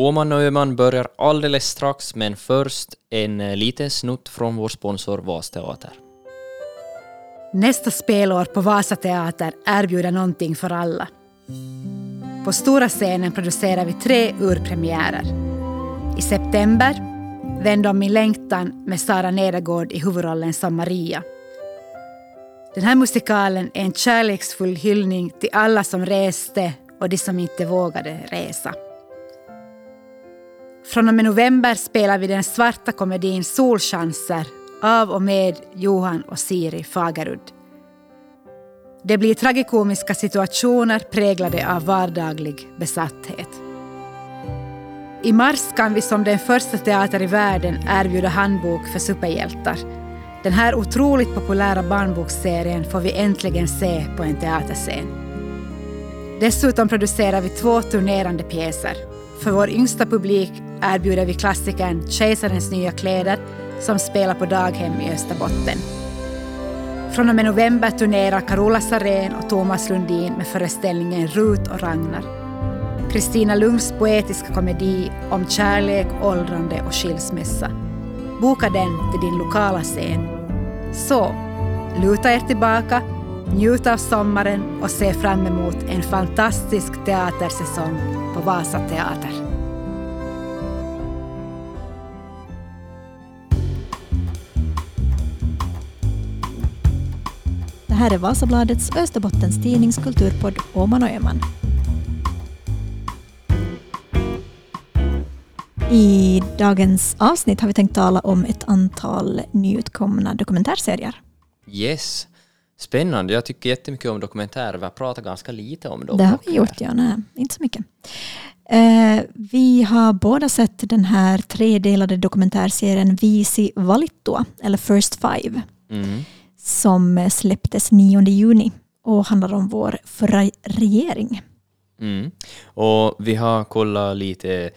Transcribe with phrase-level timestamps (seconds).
[0.00, 5.18] Åman och Öman börjar alldeles strax men först en eh, liten snutt från vår sponsor
[5.18, 5.90] Vasteater.
[7.52, 11.08] Nästa spelår på Vasateater erbjuder någonting för alla.
[12.44, 15.24] På stora scenen producerar vi tre urpremiärer.
[16.18, 16.94] I september
[17.62, 21.22] Vänd om min längtan med Sara Nedergård i huvudrollen som Maria.
[22.74, 27.66] Den här musikalen är en kärleksfull hyllning till alla som reste och de som inte
[27.66, 28.74] vågade resa.
[30.84, 34.46] Från och med november spelar vi den svarta komedin Solchanser
[34.82, 37.40] av och med Johan och Siri Fagerud.
[39.02, 43.48] Det blir tragikomiska situationer präglade av vardaglig besatthet.
[45.22, 49.76] I mars kan vi som den första teater i världen erbjuda handbok för superhjältar.
[50.42, 55.06] Den här otroligt populära barnboksserien får vi äntligen se på en teaterscen.
[56.40, 59.09] Dessutom producerar vi två turnerande pjäser.
[59.40, 63.38] För vår yngsta publik erbjuder vi klassikern Kejsarens nya kläder
[63.80, 65.78] som spelar på daghem i Österbotten.
[67.12, 72.22] Från och med november turnerar Carola Sarén och Thomas Lundin med föreställningen Rut och Ragnar.
[73.10, 77.70] Kristina Lungs poetiska komedi om kärlek, åldrande och skilsmässa.
[78.40, 80.28] Boka den till din lokala scen.
[80.92, 81.34] Så,
[82.02, 83.02] luta er tillbaka,
[83.54, 87.98] njut av sommaren och se fram emot en fantastisk teatersäsong
[88.34, 89.30] på Vasa Teater.
[97.86, 101.40] Det här är Vasabladets Österbottens tidnings kulturpodd Åman och Öman.
[105.90, 111.20] I dagens avsnitt har vi tänkt tala om ett antal nyutkomna dokumentärserier.
[111.66, 112.26] Yes.
[112.80, 113.32] Spännande.
[113.32, 114.78] Jag tycker jättemycket om dokumentärer.
[114.78, 116.16] Vi har pratat ganska lite om dem.
[116.16, 116.94] Det har vi gjort, ja.
[116.94, 117.84] Nej, inte så mycket.
[118.70, 126.20] Eh, vi har båda sett den här tredelade dokumentärserien Visi Valittua, eller First Five, Mm.
[126.58, 128.72] som släpptes 9 juni
[129.04, 131.42] och handlar om vår förra regering.
[132.00, 132.30] Mm.
[132.64, 134.70] Och vi har kollat lite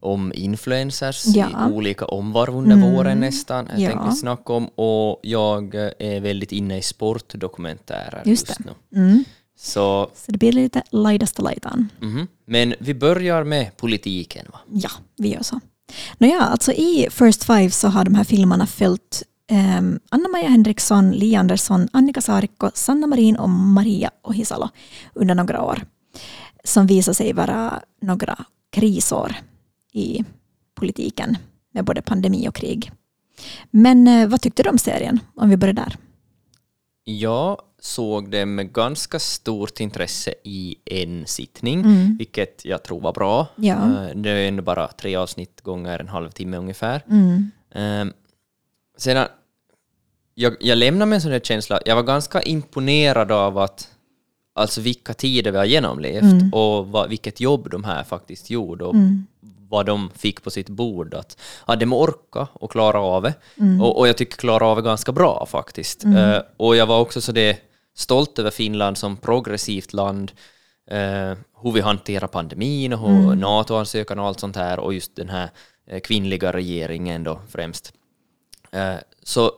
[0.00, 1.48] om influencers Ja.
[1.68, 2.92] i olika omvarv under Mm.
[2.92, 3.68] våren nästan.
[3.72, 3.88] Jag Ja.
[3.90, 8.72] tänkte snacka om och jag är väldigt inne i sportdokumentärer Just just, nu.
[9.00, 9.24] Mm.
[9.58, 11.88] Så, Så det blir lite lajdaste lajdan.
[12.00, 12.26] mhm.
[12.46, 14.58] Men vi börjar med politiken va?
[14.72, 15.60] Ja, vi gör så.
[16.18, 19.22] Nåja, alltså i First Five så har de här filmerna följt
[19.52, 24.68] um, Anna-Maja Henriksson, Li Andersson, Annika Saarikko, Sanna Marin och Maria Ohisalo
[25.14, 25.82] under några år.
[26.64, 29.34] Som visar sig vara några krisår
[29.92, 30.24] i
[30.74, 31.36] politiken
[31.74, 32.92] med både pandemi och krig.
[33.70, 35.20] Men eh, vad tyckte du om serien?
[35.34, 35.96] Om vi börjar där.
[37.04, 42.16] Jag såg det med ganska stort intresse i en sittning, Mm.
[42.18, 43.46] vilket jag tror var bra.
[43.56, 43.74] Ja.
[44.08, 47.02] Eh, Det är ändå bara tre avsnitt gånger en halvtimme ungefär.
[47.10, 47.50] Mm.
[47.74, 48.12] Um,
[48.98, 49.26] sedan,
[50.34, 53.88] jag, jag lämnar med en sån här känsla, jag var ganska imponerad av att
[54.54, 56.52] alltså vilka tider vi har genomlevt Mm.
[56.52, 59.26] och vad, vilket jobb de här faktiskt gjorde och Mm.
[59.70, 61.14] Vad de fick på sitt bord.
[61.14, 63.34] Att, ja, de orka och klara av det.
[63.58, 63.80] Mm.
[63.80, 66.04] Och, och jag tycker klara av det ganska bra faktiskt.
[66.04, 67.58] Eh, och jag var också så det
[67.96, 70.32] stolt över Finland som progressivt land.
[70.90, 75.28] eh, hur vi hanterar pandemin och hur NATO-ansökan och allt sånt här och just den
[75.28, 75.50] här
[75.86, 77.92] eh, kvinnliga regeringen då främst.
[78.72, 79.52] Eh, så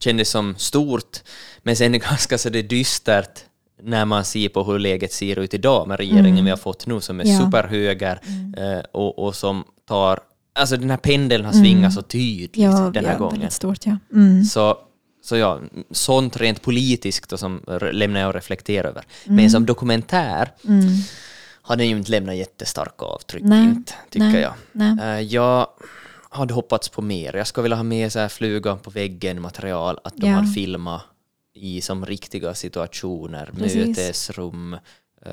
[0.00, 1.22] kändes som stort,
[1.62, 3.40] men sen ganska så det dystert
[3.86, 7.00] när man ser på hur läget ser ut idag med regeringen vi har fått nu
[7.00, 7.38] som är Ja.
[7.40, 8.20] superhöger
[8.56, 10.20] eh, och, och som tar...
[10.54, 13.50] Alltså den här pendeln har svingat så tydligt Ja, den här ja, gången.
[13.50, 13.86] stort.
[13.86, 13.96] Ja.
[14.12, 14.44] Mm.
[14.44, 14.78] Så,
[15.24, 15.60] så ja,
[15.90, 17.60] sånt rent politiskt då som
[17.92, 19.04] lämnar jag att reflektera över.
[19.24, 19.36] Mm.
[19.36, 20.50] Men som dokumentär
[21.62, 24.52] har den ju inte lämnat jättestarka avtryck, Nej, inte, tycker nej, jag.
[24.72, 24.96] nej.
[25.02, 25.66] Eh, jag
[26.30, 27.36] hade hoppats på mer.
[27.36, 30.36] Jag skulle vilja ha med så här flugan på väggen material, att de Ja.
[30.36, 31.02] har filmat
[31.56, 33.86] i som riktiga situationer, Precis.
[33.88, 34.72] mötesrum,
[35.26, 35.30] eh,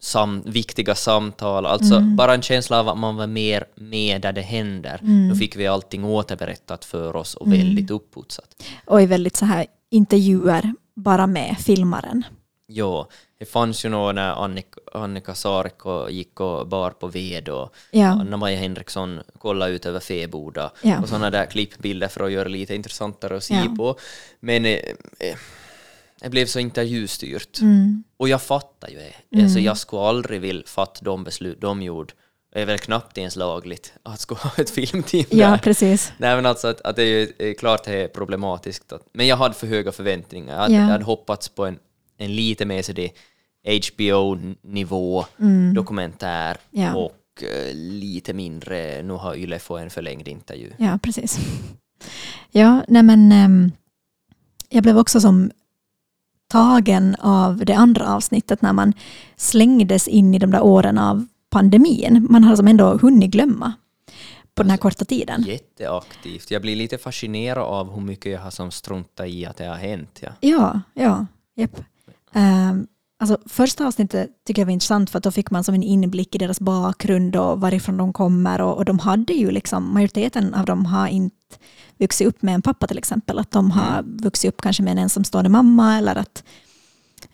[0.00, 2.16] sam, viktiga samtal, alltså Mm.
[2.16, 5.00] bara en känsla av att man var mer med där det händer.
[5.02, 5.28] Mm.
[5.28, 8.62] Nu fick vi allting återberättat för oss och väldigt upputsat.
[8.86, 12.24] Och i väldigt så här intervjuer bara med filmaren.
[12.70, 13.06] Jo,
[13.38, 18.06] det fanns ju nog när Annika, Annika Saarikko gick och bar på ved och Ja.
[18.08, 21.00] Anna-Maja Henriksson kollade ut över Feboda Ja.
[21.02, 23.74] och sådana där klippbilder för att göra det lite intressantare att se Ja.
[23.76, 23.96] på.
[24.40, 24.72] Men eh,
[25.20, 25.36] eh,
[26.20, 27.60] det blev så intervjustyrt.
[27.60, 28.04] Mm.
[28.16, 28.98] Och jag fattar ju
[29.30, 29.42] det.
[29.42, 32.12] Alltså, jag skulle aldrig vilja fatta de beslut de gjorde.
[32.52, 35.58] Det är väl knappt ens lagligt att ha ett filmteam Ja, där.
[35.58, 36.12] precis.
[36.18, 38.92] Nej men alltså att, att det är är klart det är problematiskt.
[38.92, 40.54] Att, men jag hade för höga förväntningar.
[40.54, 40.80] Jag, hade- Ja.
[40.80, 41.78] jag hade hoppats på en,
[42.18, 43.10] en lite mer så det
[43.88, 45.24] HBO-nivå
[45.74, 46.84] dokumentär Mm.
[46.86, 46.94] Ja.
[46.94, 50.72] och eh, lite mindre, nu har Yle fått en förlängd intervju.
[50.78, 51.38] Ja, precis.
[52.50, 53.72] Ja, nej men ehm,
[54.68, 55.50] jag blev också som
[56.50, 58.92] tagen av det andra avsnittet när man
[59.36, 62.26] slängdes in i de där åren av pandemin.
[62.30, 63.72] Man har som ändå hunnit glömma
[64.54, 65.42] på den här korta tiden.
[65.42, 66.50] Jätteaktivt.
[66.50, 69.76] Jag blir lite fascinerad av hur mycket jag har som struntat i att det har
[69.76, 70.18] hänt.
[70.22, 70.30] Ja.
[70.40, 71.80] Ja, ja, japp.
[72.34, 72.86] Um,
[73.20, 76.34] alltså, första avsnittet tycker jag var intressant för att då fick man som en inblick
[76.34, 80.64] i deras bakgrund och varifrån de kommer och, och de hade ju liksom, majoriteten av
[80.66, 81.34] dem har inte
[81.98, 84.98] vuxit upp med en pappa till exempel, att de har vuxit upp kanske med en
[84.98, 86.44] ensamstående mamma eller att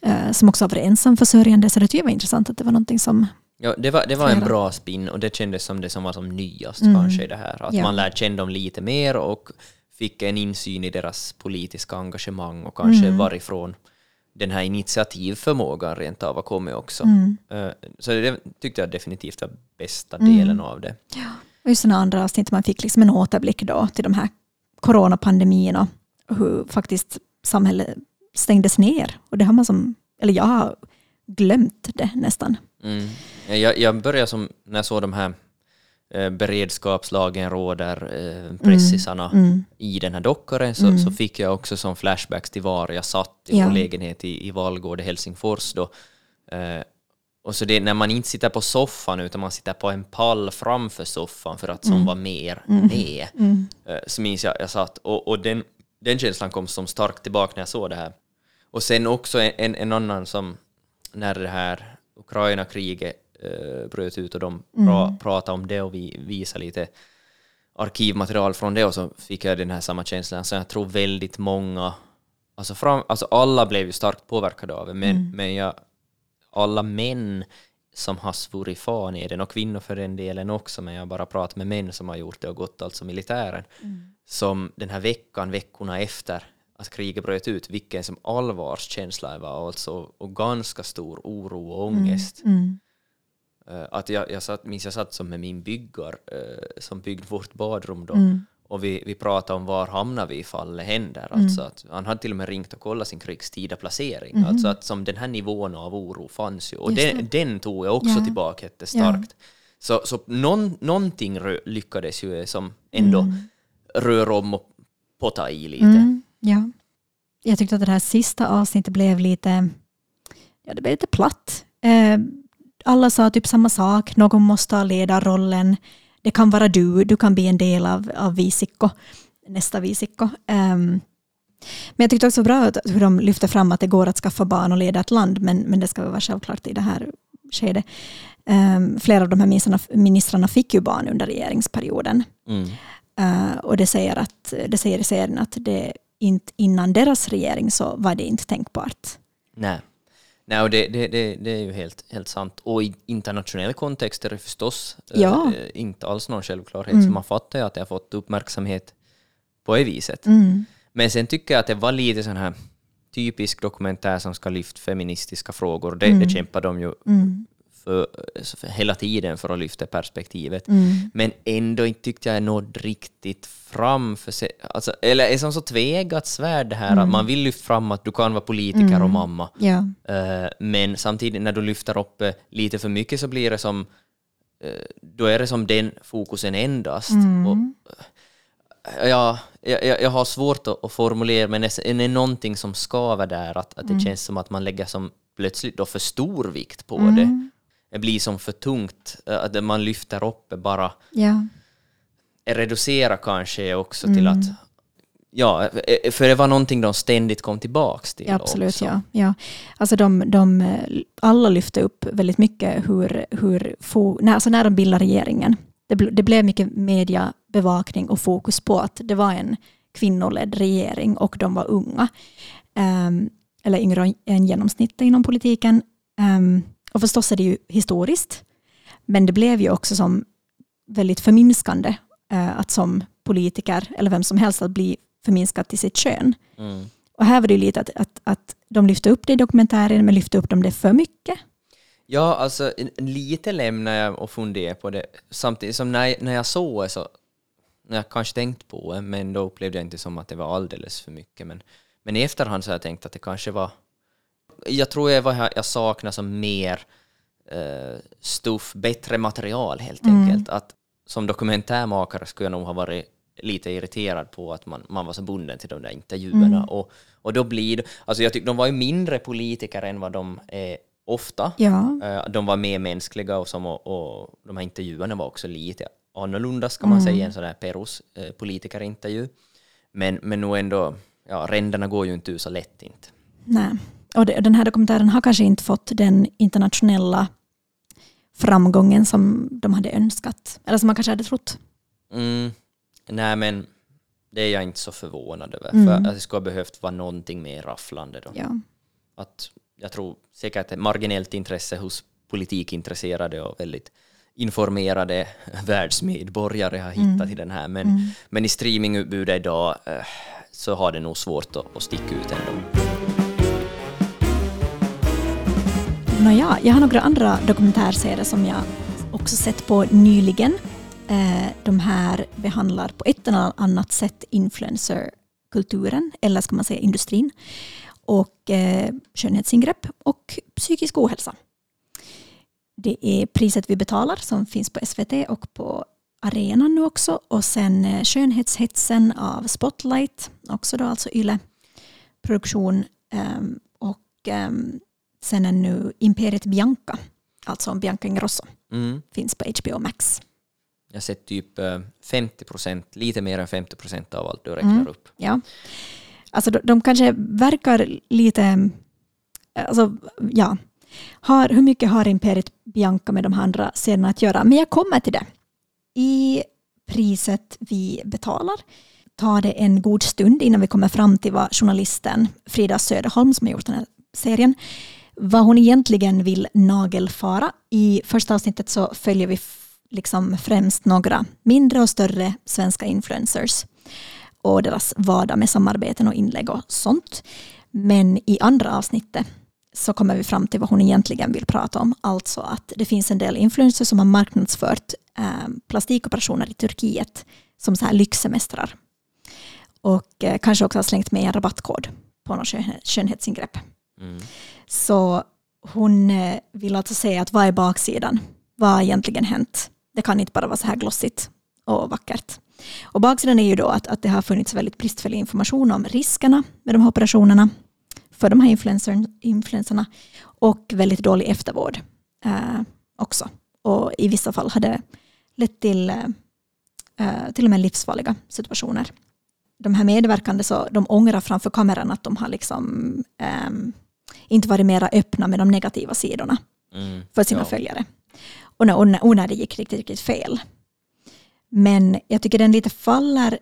[0.06, 2.72] uh, som också har varit ensamförsörjande, så det tycker jag var intressant att det var
[2.72, 3.26] någonting som
[3.58, 6.12] Ja, det var, det var en bra spin och det kändes som det som var
[6.12, 6.94] som nyast Mm.
[6.94, 7.62] kanske i det här.
[7.62, 7.82] Att Ja.
[7.82, 9.50] man lärde känna dem lite mer och
[9.98, 13.18] fick en insyn i deras politiska engagemang och kanske Mm.
[13.18, 13.74] varifrån
[14.34, 17.02] den här initiativförmågan rent av har kommit också.
[17.04, 17.36] Mm.
[17.50, 20.36] Eh, Så det tyckte jag definitivt var bästa Mm.
[20.36, 20.96] delen av det.
[21.64, 24.28] Och just sådana andra avsnitt, man fick liksom en återblick då till de här
[24.80, 25.86] coronapandemin och
[26.36, 27.98] hur faktiskt samhället
[28.34, 29.18] stängdes ner.
[29.30, 30.76] Och det har man som, eller jag har
[31.26, 32.56] glömt det nästan.
[32.82, 33.08] Mm.
[33.60, 35.34] Jag, jag började som, när jag såg de här
[36.14, 39.64] eh, beredskapslagen råder, eh, pressisarna Mm.
[39.78, 43.34] i den här dockaren så, så fick jag också som flashbacks till var jag satt
[43.48, 43.64] i Ja.
[43.66, 45.82] vår lägenhet i, i Vallgård i Helsingfors då.
[46.52, 46.82] Eh,
[47.44, 50.50] och så det när man inte sitter på soffan utan man sitter på en pall
[50.50, 53.26] framför soffan för att som var mer med.
[53.38, 53.66] Mm.
[53.86, 55.64] Eh, så minns jag, jag satt och, och den,
[56.00, 58.12] den känslan kom som starkt tillbaka när jag såg det här.
[58.70, 60.56] Och sen också en, en, en annan som
[61.12, 66.16] när det här Ukraina-kriget eh, bröt ut och de pra, pratade om det och vi
[66.26, 66.86] visade lite
[67.74, 70.44] arkivmaterial från det och så fick jag den här samma känslan.
[70.44, 71.94] Så jag tror väldigt många,
[72.54, 75.74] alltså, fram, alltså alla blev ju starkt påverkade av det, men, men jag,
[76.50, 77.44] alla män
[77.94, 81.06] som har svurit fan i den och kvinnor för den delen också, men jag har
[81.06, 83.64] bara pratat med män som har gjort det och gått alltså militären,
[84.26, 86.44] som den här veckan, veckorna efter
[86.78, 91.86] att kriget bröt ut, vilken som allvarskänsla det var alltså, och ganska stor oro och
[91.86, 92.42] ångest.
[92.44, 92.62] Mm.
[92.68, 92.83] Eh,
[93.66, 97.54] att jag, jag satt, minns jag satt som med min byggar eh, som byggde vårt
[97.54, 98.40] badrum då Mm.
[98.68, 101.28] och vi, vi pratade om var hamnar vi ifall det händer.
[101.30, 104.44] Alltså att han hade till och med ringt och kollat sin krigstida placering.
[104.44, 106.76] Alltså att som den här nivån av oro fanns ju.
[106.76, 108.24] Och den, den tog jag också Ja.
[108.24, 109.36] tillbaka jättestarkt.
[109.78, 113.26] Så, så någon, någonting lyckades ju som ändå
[113.94, 114.70] röra om och
[115.20, 115.84] potta i lite.
[115.84, 116.22] Mm.
[116.40, 116.70] Ja.
[117.42, 119.68] Jag tyckte att det här sista avsnittet blev lite,
[120.66, 121.64] ja det blev lite platt.
[121.80, 122.18] Eh,
[122.84, 125.76] alla sa typ samma sak, någon måste ha ledarrollen.
[126.22, 128.90] Det kan vara du, du kan bli en del av, av Visikko,
[129.48, 130.28] nästa Visikko.
[130.46, 131.00] Ehm,
[131.96, 134.44] men jag tyckte också bra att- hur de lyfter fram att det går att skaffa
[134.44, 137.08] barn och leda ett land, men, men det ska vara självklart i det här
[137.52, 137.84] skedet.
[138.46, 142.24] Ehm, flera av de här ministrarna, ministrarna fick ju barn under regeringsperioden.
[142.48, 142.68] Mm.
[143.18, 147.70] Eh, och det säger, att, det säger i serien att det inte, innan deras regering
[147.70, 149.08] så var det inte tänkbart.
[149.56, 149.80] Nej.
[150.46, 152.60] Nej, och det, det, det, det är ju helt, helt sant.
[152.62, 155.52] Och i internationell kontext är det förstås eh, Ja.
[155.56, 157.04] eh, inte alls någon självklarhet.
[157.04, 158.94] Så man fattar ju att det har fått uppmärksamhet
[159.66, 160.26] på det viset.
[160.26, 160.64] Mm.
[160.92, 162.54] Men sen tycker jag att det var lite sån här
[163.14, 165.94] typisk dokumentär som ska lyfta feministiska frågor.
[165.96, 167.46] Det, det kämpar de ju Mm.
[167.84, 168.06] för
[168.62, 170.68] hela tiden för att lyfta perspektivet.
[170.68, 171.10] Mm.
[171.14, 174.16] Men ändå inte tyckte jag nådde riktigt fram.
[174.16, 176.98] För sig, alltså, eller är som så tvegat svärd det här Mm.
[177.04, 179.48] att man vill lyfta fram att du kan vara politiker och mamma.
[179.58, 179.84] Ja.
[180.14, 183.86] Eh, men samtidigt när du lyfter upp eh, lite för mycket så blir det som
[184.64, 184.70] eh,
[185.02, 187.10] då är det som den fokusen endast.
[187.10, 187.46] Mm.
[187.46, 187.56] Och,
[189.08, 193.58] ja, jag, jag- har svårt att, att formulera men det är någonting som skaver där
[193.58, 194.00] att, att det Mm.
[194.04, 197.16] känns som att man lägger som plötsligt då för stor vikt på Mm.
[197.16, 197.48] det.
[197.94, 201.46] Det blir som för tungt, eh, att man lyfter upp det bara Ja.
[202.46, 204.16] reducera kanske också Mm.
[204.16, 204.44] till att
[205.36, 208.68] Ja, eh, för det var någonting de ständigt kom tillbaks till Ja, absolut.
[208.68, 208.84] också.
[208.84, 209.00] Ja.
[209.12, 209.34] Ja.
[209.76, 210.78] Alltså de, de, eh,
[211.22, 215.56] alla lyfte upp väldigt mycket hur, hur fo, när, alltså när de bildade regeringen.
[215.88, 219.56] Det, det blev mycket mediebevakning och fokus på att det var en
[219.94, 222.08] kvinnoledd regering och de var unga.
[222.74, 223.30] Ehm,
[223.62, 225.82] eller yngre än genomsnittet inom politiken.
[226.18, 226.62] Ehm,
[226.94, 228.44] och förstås är det ju historiskt.
[229.04, 230.24] Men det blev ju också som
[230.86, 231.94] väldigt förminskande
[232.32, 236.34] eh, att som politiker, eller vem som helst, att bli förminskad till sitt kön.
[236.58, 236.86] Mm.
[237.18, 240.04] Och här var det ju lite att, att, att de lyfte upp det i dokumentären,
[240.04, 241.38] men lyfte upp de det för mycket.
[242.06, 245.06] Ja, alltså lite lämnar jag och funderar på det.
[245.30, 247.08] Samtidigt som när, när jag såg det så,
[247.88, 250.56] när jag kanske tänkt på det, men då upplevde jag inte som att det var
[250.56, 251.46] alldeles för mycket.
[251.46, 251.62] Men,
[252.02, 253.70] men i efterhand så har jag tänkt att det kanske var,
[254.66, 256.80] jag tror jag, var, jag saknar som mer
[257.50, 260.22] eh, stuff, bättre material helt Mm.
[260.22, 260.48] enkelt.
[260.48, 260.74] Att
[261.06, 263.04] som dokumentärmakare skulle jag nog ha varit
[263.42, 266.46] lite irriterad på att man, man var så bunden till de där intervjuerna.
[266.46, 266.64] Mm.
[266.68, 266.90] Och,
[267.22, 270.40] och då blir det, alltså jag tycker de var ju mindre politiker än vad de
[270.48, 271.52] är ofta.
[271.56, 275.48] Ja, Eh, De var mer mänskliga och, som, och, och de här intervjuerna var också
[275.48, 277.12] lite annorlunda ska man Mm.
[277.12, 279.28] säga, en sån där Perus eh, politikerintervju.
[279.92, 280.94] Men, men nog ändå,
[281.28, 283.08] ja, ränderna går ju inte ut så lätt inte.
[283.44, 283.68] nej.
[284.14, 287.28] Och det, den här dokumentären har kanske inte fått den internationella
[288.36, 290.60] framgången som de hade önskat.
[290.66, 291.58] Eller som man kanske hade trott.
[292.12, 292.50] Mm,
[293.08, 293.66] nej men
[294.32, 295.86] det är jag inte så förvånad över, Mm.
[295.86, 298.30] för att det skulle ha behövt vara någonting mer rafflande då.
[298.34, 298.58] Ja.
[299.16, 303.90] Att jag tror säkert ett marginellt intresse hos politikintresserade och väldigt
[304.34, 305.28] informerade
[305.66, 307.30] världsmedborgare har hittat Mm.
[307.30, 307.68] i den här.
[307.68, 310.06] Men, men i streamingutbudet idag eh,
[310.52, 312.83] så har det nog svårt att, att sticka ut ändå.
[316.24, 318.62] Nåja, jag har några andra dokumentärserier som jag
[319.12, 320.58] också sett på nyligen.
[321.08, 327.30] Eh, de här behandlar på ett eller annat sätt influencerkulturen, eller ska man säga industrin,
[328.00, 331.34] och eh, skönhetsingrepp och psykisk ohälsa.
[332.76, 335.84] Det är Priset vi betalar som finns på SVT och på
[336.22, 341.38] arenan nu också och sen eh, Skönhetshetsen av Spotlight, också då alltså Yle
[342.22, 344.80] produktion ehm, och ehm,
[345.24, 346.98] sen är nu Imperiet Bianca,
[347.46, 349.02] alltså om Bianca Ingrosso, Mm.
[349.14, 350.22] finns på HBO Max.
[350.88, 354.50] Jag har sett typ eh, 50 procent, lite mer än 50 procent av allt du
[354.50, 354.86] räknar Mm.
[354.86, 355.08] upp.
[355.16, 355.40] Ja.
[356.30, 358.70] Alltså de, de kanske verkar lite,
[359.54, 359.96] alltså
[360.30, 360.56] ja,
[361.10, 364.44] har, hur mycket har Imperiet Bianca med de andra serierna att göra?
[364.44, 365.26] Men jag kommer till det.
[365.94, 366.42] I
[366.86, 368.56] priset vi betalar
[369.16, 373.46] tar det en god stund innan vi kommer fram till vad journalisten Frida Söderholm som
[373.46, 374.54] har gjort den här serien,
[375.16, 377.52] vad hon egentligen vill nagelfara.
[377.70, 379.38] I första avsnittet så följer vi
[379.90, 383.66] liksom främst några mindre och större svenska influencers
[384.42, 387.22] och deras vardag med samarbeten och inlägg och sånt.
[387.70, 389.26] Men i andra avsnittet
[389.74, 391.94] så kommer vi fram till vad hon egentligen vill prata om.
[392.00, 397.26] Alltså att det finns en del influencers som har marknadsfört eh, plastikoperationer i Turkiet
[397.62, 398.76] som så här lyxsemestrar.
[399.80, 401.88] Och eh, kanske också har slängt med en rabattkod
[402.24, 402.54] på något
[402.84, 403.58] skönhetsingrepp.
[404.04, 404.22] Mm.
[404.66, 405.24] Så
[405.72, 408.20] hon eh, vill alltså säga att vad är baksidan?
[408.56, 409.70] Vad har egentligen hänt?
[409.94, 411.30] Det kan inte bara vara så här glossigt
[411.64, 412.40] och vackert.
[412.82, 416.42] Och baksidan är ju då att, att det har funnits väldigt bristfällig information om riskerna
[416.62, 417.48] med de här operationerna
[418.10, 419.86] för de här influenserna influencerna
[420.22, 421.78] och väldigt dålig eftervård
[422.24, 422.60] eh,
[422.98, 423.28] också.
[423.62, 424.82] Och i vissa fall har det
[425.36, 426.04] lett till eh,
[427.00, 428.90] eh, till och med livsfarliga situationer.
[429.58, 433.50] De här medverkande så de ångrar framför kameran att de har liksom eh,
[434.28, 436.36] inte varit mera öppna med de negativa sidorna
[436.74, 437.00] Mm.
[437.14, 437.44] för sina Ja.
[437.44, 437.84] följare.
[438.56, 440.40] Och när, och, när, och när det gick riktigt, riktigt fel.
[441.48, 443.38] Men jag tycker den lite faller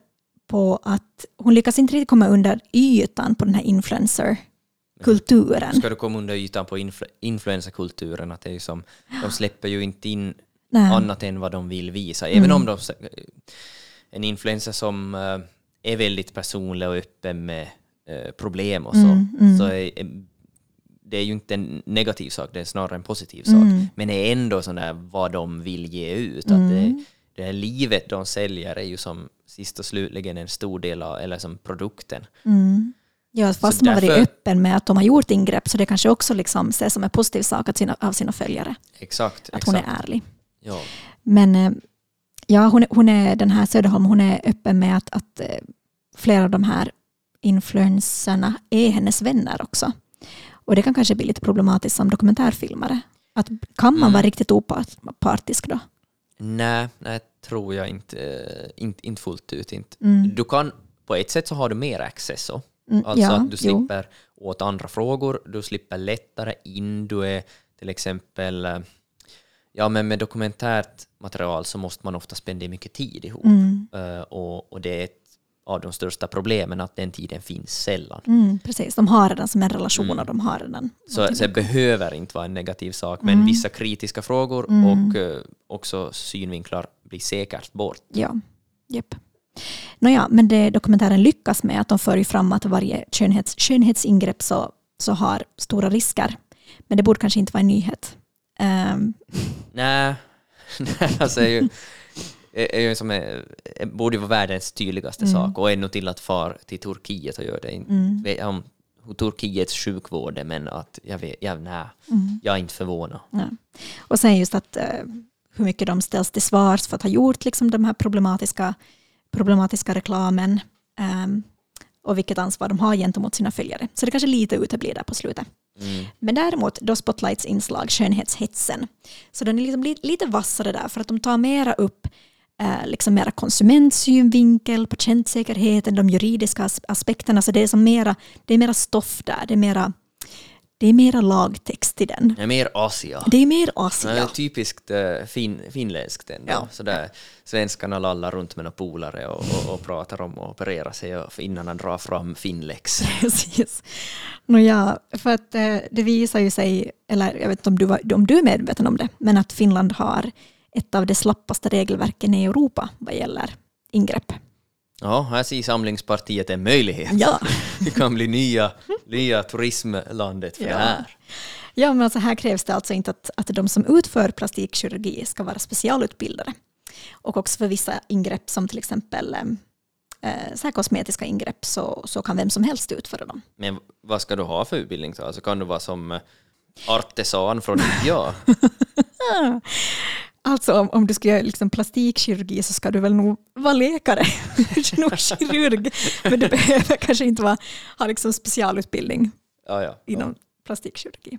[0.46, 5.74] på att hon lyckas inte riktigt komma under ytan på den här influencer-kulturen.
[5.74, 8.82] Ska du komma under ytan på influ- influencerkulturen, att det är som,
[9.22, 10.34] de släpper ju inte in
[10.70, 10.92] Nej.
[10.92, 12.28] annat än vad de vill visa.
[12.28, 12.56] Även Mm.
[12.56, 12.78] om de,
[14.10, 15.38] en influencer som eh,
[15.92, 17.68] är väldigt personlig och öppen med
[18.08, 19.58] eh, problem och så, Mm, mm.
[19.58, 20.22] så är, är-
[21.12, 23.54] det är ju inte en negativ sak, det är snarare en positiv sak.
[23.54, 23.86] Mm.
[23.94, 26.44] Men det är ändå sån där vad de vill ge ut.
[26.44, 26.68] Att Mm.
[26.70, 27.04] det,
[27.34, 31.18] det här livet de säljer är ju som sist och slutligen en stor del av,
[31.18, 32.26] eller som produkten.
[32.44, 32.92] Mm.
[33.32, 35.78] Ja, fast Så de har varit därför- öppen med att de har gjort ingrepp så
[35.78, 38.74] det kanske också liksom ses som en positiv sak att sina, av sina följare.
[38.98, 39.50] Exakt.
[39.52, 39.88] Att hon exakt.
[39.98, 40.22] är ärlig.
[40.60, 40.80] Ja.
[41.22, 41.72] Men eh,
[42.46, 45.46] ja, hon, hon är, den här Söderholm, hon är öppen med att, att eh,
[46.16, 46.90] flera av de här
[47.40, 49.92] influencerna är hennes vänner också.
[50.64, 53.00] Och det kan kanske bli lite problematiskt som dokumentärfilmare.
[53.34, 54.12] Att, kan man Mm.
[54.12, 55.78] vara riktigt opartisk då?
[56.38, 59.72] Nej, nej, tror jag inte, eh, inte, inte fullt ut.
[59.72, 59.96] Inte.
[60.00, 60.34] Mm.
[60.34, 60.72] Du kan,
[61.06, 62.62] på ett sätt så har du mer access så.
[62.90, 63.78] Mm, Alltså ja, att du jo.
[63.78, 67.42] slipper åt andra frågor, du slipper lättare in, du är
[67.78, 68.78] till exempel, eh,
[69.72, 73.44] ja men med dokumentärt material så måste man ofta spendera mycket tid ihop.
[73.44, 73.88] Mm.
[73.92, 75.08] Eh, och, och det är
[75.66, 78.20] av de största problemen att den tiden finns sällan.
[78.26, 80.18] Mm, precis, de har redan som en relation Mm.
[80.18, 83.46] och de har redan Så, så det behöver inte vara en negativ sak, men Mm.
[83.46, 84.84] vissa kritiska frågor Mm.
[85.10, 87.96] och eh, också synvinklar blir säkert bort.
[88.12, 88.34] Ja,
[88.88, 89.14] japp.
[89.98, 94.42] Nåja, men det dokumentären lyckas med att de för ju fram att varje skönhets, skönhetsingrepp
[94.42, 96.36] så, så har stora risker.
[96.78, 98.16] Men det borde kanske inte vara en nyhet.
[98.58, 99.14] Ehm,
[99.72, 100.14] Nej,
[101.20, 101.68] alltså ju,
[102.52, 103.44] är som är,
[103.86, 105.32] borde vara världens tydligaste Mm.
[105.34, 107.68] sak och ännu till att far till Turkiet och göra det.
[107.68, 108.62] mm, Vet- Om
[109.06, 111.84] hur Turkiets sjukvård är, men att jag vet, jag, nej,
[112.42, 113.20] jag är inte förvånad.
[113.30, 113.48] Ja.
[113.98, 114.84] Och sen just att eh,
[115.54, 118.74] hur mycket de ställs till svars för att ha gjort liksom, de här problematiska,
[119.30, 120.60] problematiska reklamen
[120.98, 121.42] ehm,
[122.04, 123.88] och vilket ansvar de har gentemot sina följare.
[123.94, 125.46] Så det kanske lite uteblir där på slutet.
[125.80, 126.04] Mm.
[126.18, 128.86] Men däremot då Spotlights inslag Skönhetshetsen,
[129.32, 132.08] så den är liksom li- lite vassare där för att de tar mera upp
[132.62, 137.42] eh, liksom mera konsumentsynvinkel, patientsäkerheten, de juridiska as- aspekterna.
[137.42, 138.14] Så det är, som mera,
[138.44, 139.92] det är mera stoff där, det är mera,
[140.78, 142.34] det är mera lagtext i den.
[142.36, 143.22] Jag är mer Asia.
[143.26, 144.26] Det är mer Det är Asia.
[144.26, 146.52] typiskt uh, fin, finländskt ändå.
[146.52, 146.68] Ja.
[146.70, 147.08] Sådär,
[147.44, 151.38] svenskarna lallar runt med några polare och, och, och pratar om att operera sig och
[151.40, 153.02] innan han drar fram Finlex.
[153.20, 153.82] Precis.
[154.46, 158.14] Nåja, för att eh, det visar ju sig, eller jag vet inte om du, var,
[158.14, 160.30] om du är medveten om det, men att Finland har
[160.76, 163.54] ett av de slappaste regelverken i Europa vad gäller
[163.92, 164.32] ingrepp.
[165.00, 167.10] Ja, här ser Samlingspartiet en möjlighet.
[167.12, 167.40] Ja,
[167.80, 168.72] Det kan bli nya,
[169.06, 170.68] nya turismlandet för Ja.
[170.70, 171.16] det här.
[171.74, 175.42] ja men alltså här krävs det alltså inte att, att de som utför plastikkirurgi ska
[175.42, 176.52] vara specialutbildade.
[177.12, 179.34] Och också för vissa ingrepp som till exempel
[180.20, 183.42] eh, så här kosmetiska ingrepp så, så kan vem som helst utföra dem.
[183.56, 185.14] Men vad ska du ha för utbildning?
[185.16, 185.24] då?
[185.24, 186.20] Alltså kan du vara som eh,
[186.86, 188.34] artesan från ja.
[190.44, 194.22] Alltså om, om du ska göra liksom plastikkirurgi så ska du väl nog vara läkare,
[194.96, 195.90] nog kirurg.
[196.24, 197.56] Men du behöver kanske inte vara,
[197.98, 199.30] ha liksom specialutbildning
[199.66, 200.02] Ja, ja.
[200.06, 200.34] inom
[200.66, 201.38] plastikkirurgi.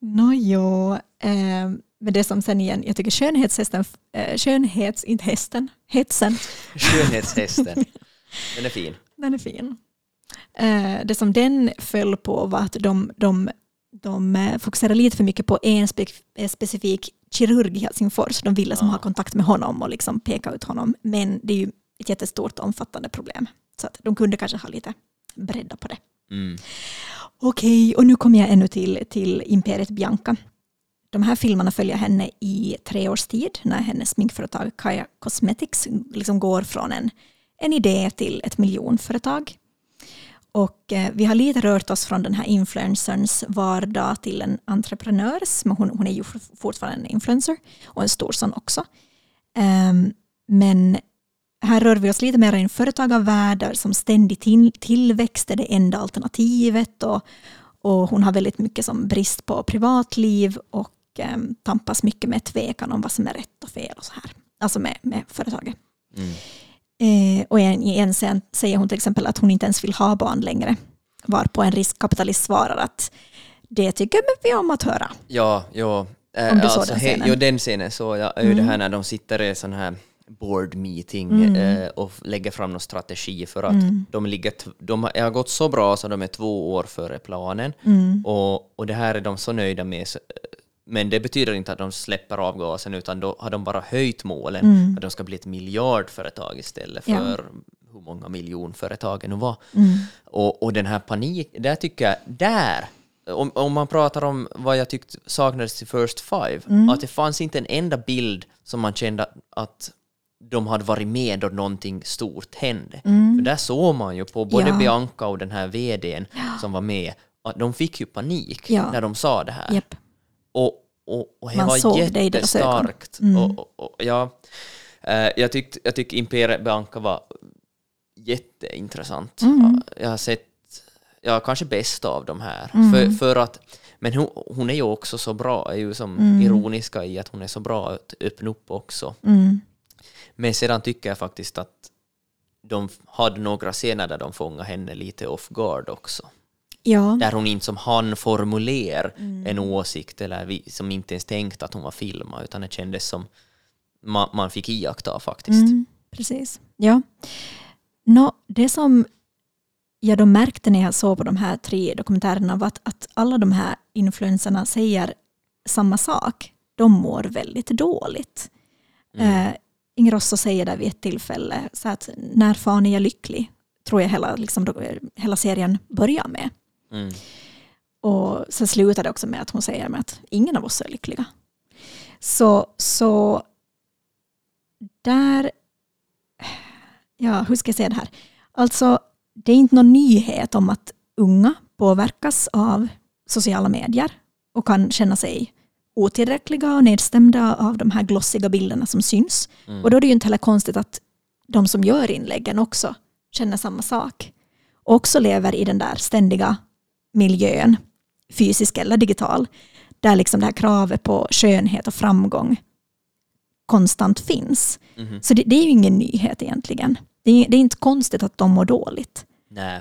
[0.00, 0.92] Nåjo,
[1.22, 3.84] eh, men det som sen igen, jag tycker skönhetshästen,
[4.16, 6.38] eh, skönhets, inte hästen, hetsen,
[6.74, 7.84] Skönhetshästen.
[8.56, 8.94] Den är fin.
[9.16, 9.76] den är fin.
[10.58, 13.50] Eh, det som den föll på var att de, de,
[13.92, 16.06] de eh, fokuserade lite för mycket på en spe,
[16.38, 18.42] eh, specifik kirurg i Helsingfors.
[18.42, 18.92] De ville som Ja.
[18.92, 20.94] ha kontakt med honom och liksom peka ut honom.
[21.02, 23.46] Men det är ju ett jättestort omfattande problem.
[23.80, 24.92] Så att de kunde kanske ha lite
[25.34, 25.96] bredda på det.
[26.30, 26.56] Mm.
[27.40, 30.36] Okej, och nu kommer jag ännu till, till Imperiet Bianca.
[31.10, 36.40] De här filmerna följer henne i tre års tid när hennes sminkföretag Kaja Cosmetics liksom
[36.40, 37.10] går från en,
[37.58, 39.56] en idé till ett miljonföretag.
[40.54, 45.64] Och eh, vi har lite rört oss från den här influencerns vardag till en entreprenörs,
[45.64, 46.24] men hon, hon är ju
[46.60, 48.84] fortfarande en influencer och en stor sån också.
[49.90, 50.12] Um,
[50.48, 50.98] men
[51.64, 55.56] här rör vi oss lite mer i en företagarvärld där som ständig till, tillväxt är
[55.56, 57.26] det enda alternativet och,
[57.82, 62.92] och hon har väldigt mycket som brist på privatliv och um, tampas mycket med tvekan
[62.92, 64.32] om vad som är rätt och fel och så här.
[64.60, 65.76] Alltså med, med företaget.
[66.16, 66.34] Mm.
[67.02, 70.16] Eh, och i en, scen säger hon till exempel att hon inte ens vill ha
[70.16, 70.76] barn längre.
[71.24, 73.12] Varpå en riskkapitalist svarar att
[73.68, 75.10] det tycker vi om att höra.
[75.26, 76.06] Ja, ja.
[76.36, 77.28] Äh, Om du såg den scenen.
[77.28, 78.32] Jo, den scenen så jag.
[78.36, 79.94] är ju det här när de sitter i sån här
[80.40, 83.74] board meeting eh, och lägger fram någon strategi för att
[84.10, 87.72] de ligger, de har, har gått så bra så de är två år före planen
[88.24, 90.18] och, och det här är de så nöjda med så,
[90.86, 94.94] men det betyder inte att de släpper avgasen utan då har de bara höjt målen
[94.96, 97.16] att de ska bli ett miljardföretag istället Ja.
[97.16, 97.44] för
[97.92, 99.56] hur många miljonföretagen nu var.
[100.24, 102.84] Och, och den här panik, där tycker jag, där
[103.26, 106.60] om, om man pratar om vad jag tyckte saknades i First Five,
[106.92, 109.90] att det fanns inte en enda bild som man kände att
[110.50, 113.00] de hade varit med då någonting stort hände.
[113.02, 114.76] För där såg man ju på både Ja.
[114.78, 116.26] Bianca och den här vdn
[116.60, 117.12] som var med,
[117.44, 118.90] att de fick ju panik Ja.
[118.92, 119.72] när de sa det här.
[119.74, 119.94] Japp.
[120.52, 120.72] Och,
[121.06, 122.06] och, och det Man var såg det.
[122.08, 122.24] Mm.
[122.24, 123.20] jättestarkt.
[123.56, 124.30] Och, och, ja,
[125.00, 127.20] eh, jag tyckte jag tyck Imperiet Bianca var
[128.14, 129.42] jätteintressant.
[129.42, 129.82] Mm.
[130.00, 130.46] Jag har sett,
[131.20, 132.70] ja kanske bäst av de här.
[132.74, 132.92] Mm.
[132.92, 133.60] För, för att,
[133.98, 136.42] men hon, hon är ju också så bra, är ju som Mm.
[136.42, 139.14] ironiska i att hon är så bra att öppna upp också.
[139.24, 139.60] Mm.
[140.34, 141.90] Men sedan tycker jag faktiskt att
[142.62, 146.28] de hade några scener där de fångade henne lite off guard också.
[146.82, 147.16] Ja.
[147.20, 149.46] Där hon inte som han formulerar Mm.
[149.46, 153.06] en åsikt eller vi, som inte ens tänkte att hon var filmad utan det kändes
[153.08, 153.26] som
[154.06, 155.62] man, man fick iaktta faktiskt.
[155.62, 156.60] Mm, precis.
[156.76, 157.02] Ja.
[158.06, 159.04] Nå, det som
[160.00, 163.38] jag då märkte när jag såg på de här tre dokumentärerna var att, att alla
[163.38, 165.14] de här influenserna säger
[165.68, 166.52] samma sak.
[166.74, 168.50] De mår väldigt dåligt.
[169.16, 169.46] Mm.
[169.48, 169.54] Eh,
[169.96, 173.50] Inger Rosso säger där vid ett tillfälle så att när fan är jag lycklig?
[173.84, 174.82] Tror jag hela, liksom, då-
[175.16, 176.50] hela serien börjar med.
[176.92, 177.12] Mm.
[178.02, 180.88] Och sen slutar det också med att hon säger med att ingen av oss är
[180.88, 181.24] lyckliga.
[182.20, 183.42] Så, så
[185.02, 185.50] där,
[187.16, 188.08] ja hur ska jag säga det här?
[188.52, 188.98] Alltså
[189.34, 192.88] det är inte någon nyhet om att unga påverkas av
[193.26, 194.12] sociala medier
[194.54, 195.52] och kan känna sig
[195.94, 199.48] otillräckliga och nedstämda av de här glossiga bilderna som syns.
[199.66, 199.84] Mm.
[199.84, 201.00] Och då är det ju inte heller konstigt att
[201.48, 202.94] de som gör inläggen också
[203.32, 204.32] känner samma sak.
[204.84, 206.56] också lever i den där ständiga
[207.12, 207.76] miljön,
[208.32, 209.46] fysisk eller digital,
[210.00, 212.56] där liksom det här kravet på skönhet och framgång
[213.66, 214.78] konstant finns.
[214.96, 215.22] Mhm.
[215.22, 216.98] Så det, det är ju ingen nyhet egentligen.
[217.24, 219.26] Det är, det är inte konstigt att de mår dåligt.
[219.50, 219.80] Nej.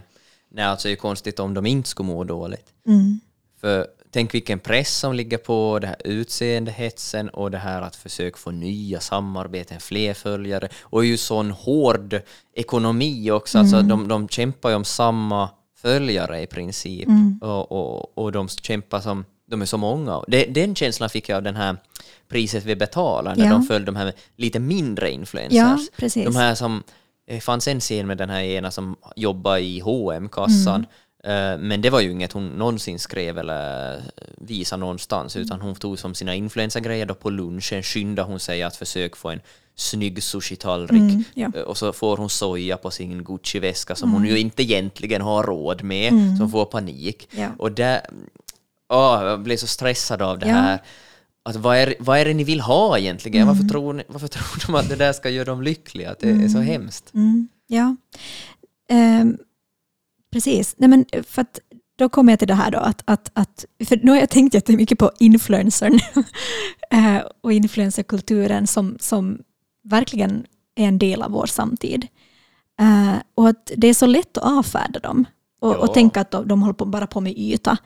[0.51, 2.73] Nej, alltså det är konstigt om de inte skulle må dåligt.
[2.87, 3.19] Mm.
[3.61, 8.37] För tänk vilken press som ligger på det här utseendehetsen och det här att försöka
[8.37, 12.21] få nya samarbeten, fler följare och ju sån hård
[12.53, 13.57] ekonomi också.
[13.59, 15.49] Alltså de, de kämpar ju om samma
[15.81, 17.09] följare i princip
[17.41, 20.23] och, och, och de kämpar som, de är så många.
[20.49, 21.77] Den känslan fick jag av den här
[22.29, 23.51] priset vi betalar när Ja.
[23.51, 25.53] de följde de här lite mindre influencers.
[26.15, 26.23] Ja.
[26.25, 26.83] De här som,
[27.27, 30.85] det fanns en scen med den här ena som jobbar i hm kassan Mm.
[31.23, 34.01] Eh, men det var ju inget hon någonsin skrev eller
[34.37, 38.75] visade någonstans utan hon tog som sina influencergrejer då på lunchen skyndade hon sig att
[38.75, 39.39] försöka få en
[39.75, 41.51] snygg sushi-tallrik Mm, ja.
[41.55, 45.43] Eh, och så får hon soja på sin Gucci-väska som hon ju inte egentligen har
[45.43, 46.37] råd med Mm.
[46.37, 47.27] som får panik.
[47.31, 47.47] Ja.
[47.57, 48.01] Och där,
[48.93, 50.53] åh, jag blev så stressad av det Ja.
[50.53, 50.81] här.
[51.43, 53.41] Att vad, är, vad är det ni vill ha egentligen?
[53.41, 53.55] Mm.
[53.55, 56.11] Varför, tror ni, varför tror de att det där ska göra dem lyckliga?
[56.11, 57.13] Att det är så hemskt.
[57.13, 57.95] Mm, ja,
[58.89, 59.37] Ehm,
[60.31, 60.75] precis.
[60.77, 61.59] Nej, men för att
[61.97, 64.53] då kommer jag till det här då, att, att, att för nu har jag tänkt
[64.53, 65.99] jättemycket på influencern
[66.91, 69.39] eh, och influencerkulturen som, som
[69.83, 72.07] verkligen är en del av vår samtid.
[72.79, 75.25] Eh, och att det är så lätt att avfärda dem
[75.61, 75.77] och, Ja.
[75.77, 77.77] och tänka att de, de håller på, bara på med yta.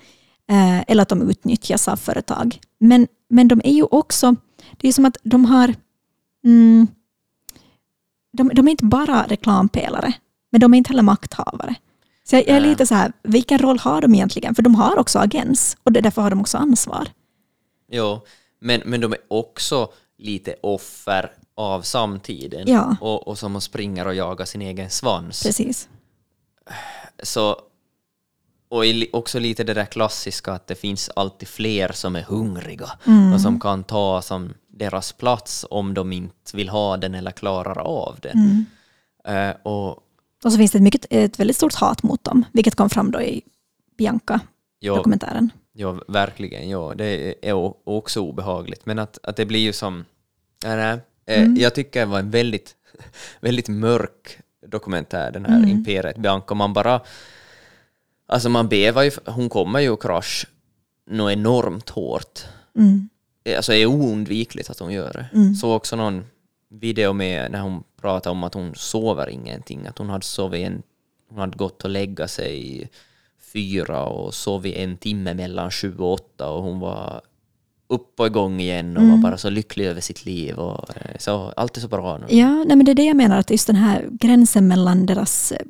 [0.49, 2.59] Eh, eller att de utnyttjas av företag.
[2.79, 4.35] Men, men de är ju också,
[4.77, 5.75] det är som att de har,
[6.45, 6.87] mm,
[8.37, 10.13] de, de är inte bara reklampelare,
[10.51, 11.75] men de är inte heller makthavare.
[12.29, 14.55] Så jag, är lite så här, vilken roll har de egentligen?
[14.55, 17.07] För de har också agens och därför har de också ansvar.
[17.91, 18.21] Jo,
[18.59, 22.95] men, men de är också lite offer av samtiden Ja.
[23.01, 25.43] och, och som springer och jagar sin egen svans.
[25.43, 25.89] Precis.
[27.23, 27.61] Så,
[28.69, 28.83] och
[29.13, 33.33] också lite det där klassiska att det finns alltid fler som är hungriga Mm.
[33.33, 37.79] och som kan ta som deras plats om de inte vill ha den eller klarar
[37.79, 38.65] av den.
[39.25, 39.49] Mm.
[39.49, 39.99] Eh, och
[40.43, 43.11] Och så finns det ett, mycket, ett väldigt stort hat mot dem, vilket kom fram
[43.11, 43.41] då i
[43.97, 45.49] Bianca-dokumentären.
[45.73, 47.53] ja, verkligen, ja, det är
[47.89, 48.85] också obehagligt.
[48.85, 50.05] Men att, att det blir ju som...
[50.63, 51.55] Nej, eh, Mm.
[51.55, 52.75] Jag tycker det var en väldigt,
[53.39, 55.69] väldigt mörk dokumentär, den här Mm.
[55.69, 56.53] Imperiet Bianca.
[56.53, 57.01] Man bara...
[58.27, 60.47] Alltså man bevar ju, hon kommer ju att krasch
[61.09, 62.39] något enormt hårt.
[62.77, 63.09] Mm.
[63.57, 65.25] Alltså det är oundvikligt att hon gör det.
[65.33, 65.55] Mm.
[65.55, 66.25] Så också någon
[66.69, 70.83] video med när hon pratade om att hon sover ingenting, att hon hade sovit en,
[71.29, 72.89] hon hade gått och lägga sig
[73.53, 77.21] fyra och sovit en timme mellan sju och åtta och hon var
[77.87, 79.15] upp och igång igen och Mm.
[79.15, 82.25] var bara så lycklig över sitt liv och eh, så, allt är så bra nu.
[82.29, 85.51] Ja, nej, men det är det jag menar, att just den här gränsen mellan deras
[85.51, 85.65] eh,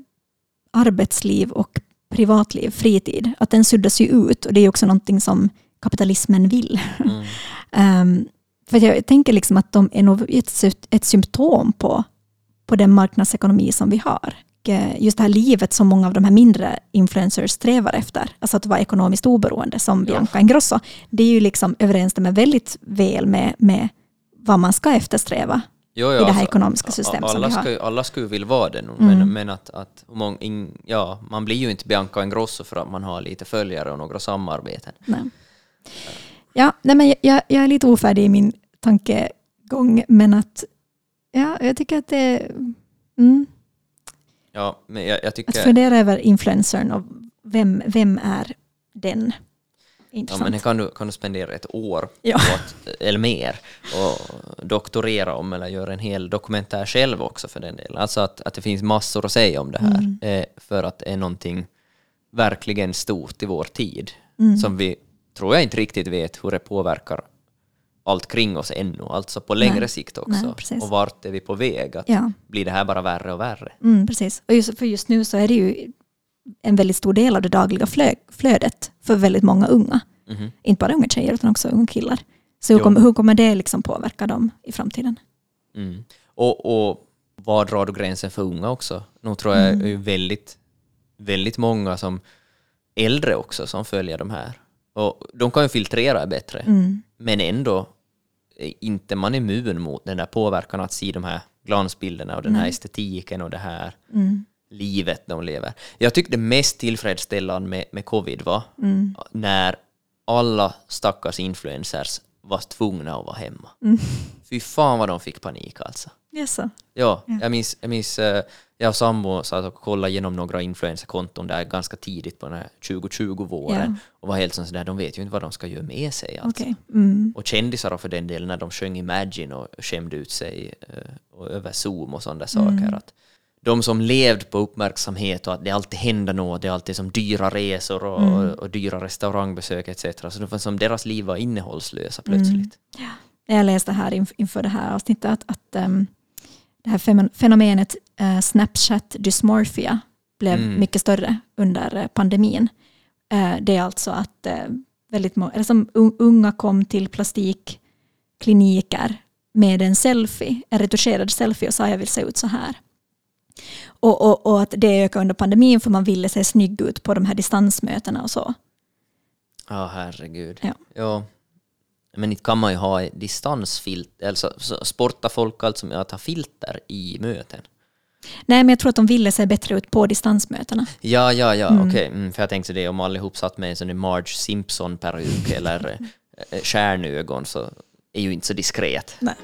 [0.71, 1.79] arbetsliv och
[2.09, 5.49] privatliv, fritid, att den suddas ju ut och det är också någonting som
[5.81, 6.79] kapitalismen vill.
[6.99, 7.23] Mm.
[7.71, 8.27] Ehm,
[8.69, 12.03] för jag tänker liksom att de är nog ett, ett symptom på,
[12.65, 14.33] på den marknadsekonomi som vi har.
[14.67, 18.57] Eh, Just det här livet som många av de här mindre influencers strävar efter, alltså
[18.57, 20.05] att vara ekonomiskt oberoende som Ja.
[20.13, 23.89] Bianca Ingrosso, det är ju liksom överensstämmer väldigt väl med, med
[24.37, 25.61] vad man ska eftersträva
[25.97, 27.61] Jo, i det här ekonomiska systemet som alla vi har.
[27.61, 29.17] Ska, ju- alla skulle vilja vara det, nu, Mm.
[29.19, 30.37] men, men att, att många,
[30.85, 34.19] ja, man blir ju inte Bianca Ingrosso för att man har lite följare och några
[34.19, 34.93] samarbeten.
[35.05, 35.19] Nej.
[36.57, 40.63] Ja, nej men jag- jag, är lite ofärdig i min tankegång, men att
[41.31, 42.51] ja, jag tycker att det
[43.17, 43.45] mm,
[44.51, 45.61] Ja, men jag, jag att tycker...
[45.61, 47.03] fundera över influencern och
[47.43, 48.53] vem, vem är
[48.93, 49.31] den?
[50.11, 50.43] Ja, Intressant.
[50.43, 52.35] men det kan du, kan du spendera ett år Ja.
[52.35, 53.55] att, eller mer
[53.95, 57.97] och doktorera om eller göra en hel dokumentär själv också för den delen.
[57.97, 60.17] Alltså att, att det finns massor att säga om det här Mm.
[60.21, 61.65] eh, för att det är någonting
[62.31, 64.57] verkligen stort i vår tid Mm.
[64.57, 64.95] som vi,
[65.37, 67.21] tror jag inte riktigt vet hur det påverkar
[68.03, 69.89] allt kring oss ännu, alltså på längre Nej.
[69.89, 70.53] sikt Nej, också.
[70.53, 70.83] precis.
[70.83, 71.97] och vart är vi på väg?
[71.97, 73.71] Att Ja, Blir det här bara värre och värre?
[73.83, 74.43] mm, precis.
[74.47, 75.91] Och just, för just nu så är det ju
[76.61, 79.99] en väldigt stor del av det dagliga flö, flödet för väldigt många unga.
[80.29, 80.51] Mhm.
[80.63, 82.19] Inte bara unga tjejer utan också unga killar.
[82.59, 85.19] Så hur kommer, hur kommer det liksom påverka dem i framtiden?
[85.75, 86.03] Mm.
[86.27, 89.03] Och, och var drar du gränsen för unga också?
[89.21, 90.57] Nu tror jag det är väldigt,
[91.17, 92.19] väldigt många som
[92.95, 94.59] äldre också som följer de här.
[94.95, 97.01] Och de kan ju filtrera bättre, Mm.
[97.17, 97.87] men ändå
[98.57, 102.55] är inte man immun mot den där påverkan att se de här glansbilderna och den
[102.55, 104.45] här estetiken och det här Mm.
[104.69, 105.73] livet de lever.
[105.97, 109.15] Jag tyckte det mest tillfredsställande med, med covid var Mm.
[109.31, 109.75] när
[110.25, 113.69] alla stackars influencers var tvungna att vara hemma.
[113.81, 113.97] Mm.
[114.49, 116.09] Fy fan vad de fick panik alltså.
[116.37, 116.57] Yes.
[116.57, 117.37] Ja, Ja.
[117.41, 118.43] jag minns, jag minns eh,
[118.77, 122.69] jag och sambo satt och kollade igenom några influencerkonton där ganska tidigt på den här
[122.81, 124.11] 2020-våren Ja.
[124.19, 126.37] och var helt sådär, de vet ju inte vad de ska göra med sig.
[126.37, 126.63] Alltså.
[126.63, 126.75] Okej.
[126.93, 127.33] Mm.
[127.35, 130.95] Och kändisar för den delen när de sjöng Imagine och skämde ut sig eh,
[131.31, 132.79] och över Zoom och sådana Mm.
[132.79, 132.95] saker.
[132.97, 133.13] Att
[133.61, 137.11] de som levde på uppmärksamhet och att det alltid händer något, det är alltid som
[137.11, 138.49] dyra resor och, Mm.
[138.53, 140.05] och, dyra restaurangbesök etc.
[140.29, 142.77] Så det som deras liv var innehållslösa plötsligt.
[143.47, 146.07] Jag läste här inf- inför det här avsnittet att, att ehm,
[146.83, 147.95] det här fenomenet
[148.43, 149.99] Snapchat dysmorphia
[150.39, 150.79] blev Mm.
[150.79, 152.67] mycket större under eh, pandemin.
[153.31, 154.63] Eh, det är alltså att eh,
[155.11, 159.15] väldigt må- eller som un- unga kom till plastikkliniker
[159.53, 162.75] med en selfie, en retuscherad selfie och sa jag vill se ut så här.
[163.87, 167.13] Och, och, och att det ökade under pandemin för man ville se snygg ut på
[167.13, 168.53] de här distansmötena och så.
[169.69, 170.59] Ja, herregud.
[170.63, 170.73] Ja.
[170.95, 171.23] Ja.
[172.17, 176.17] Men inte kan man ju ha distansfilter, alltså så sporta folk alltså med att ha
[176.17, 177.61] filter i möten.
[178.45, 180.85] Nej, men jag tror att de ville se bättre ut på distansmötena.
[181.01, 182.05] Ja, ja, ja, okej.
[182.05, 185.99] Mm, för jag tänkte det, om allihop satt med en sån Marge Simpson-peruk eller
[186.51, 187.69] eh, stjärnögon så
[188.13, 189.15] är ju inte så diskret.
[189.19, 189.35] Nej.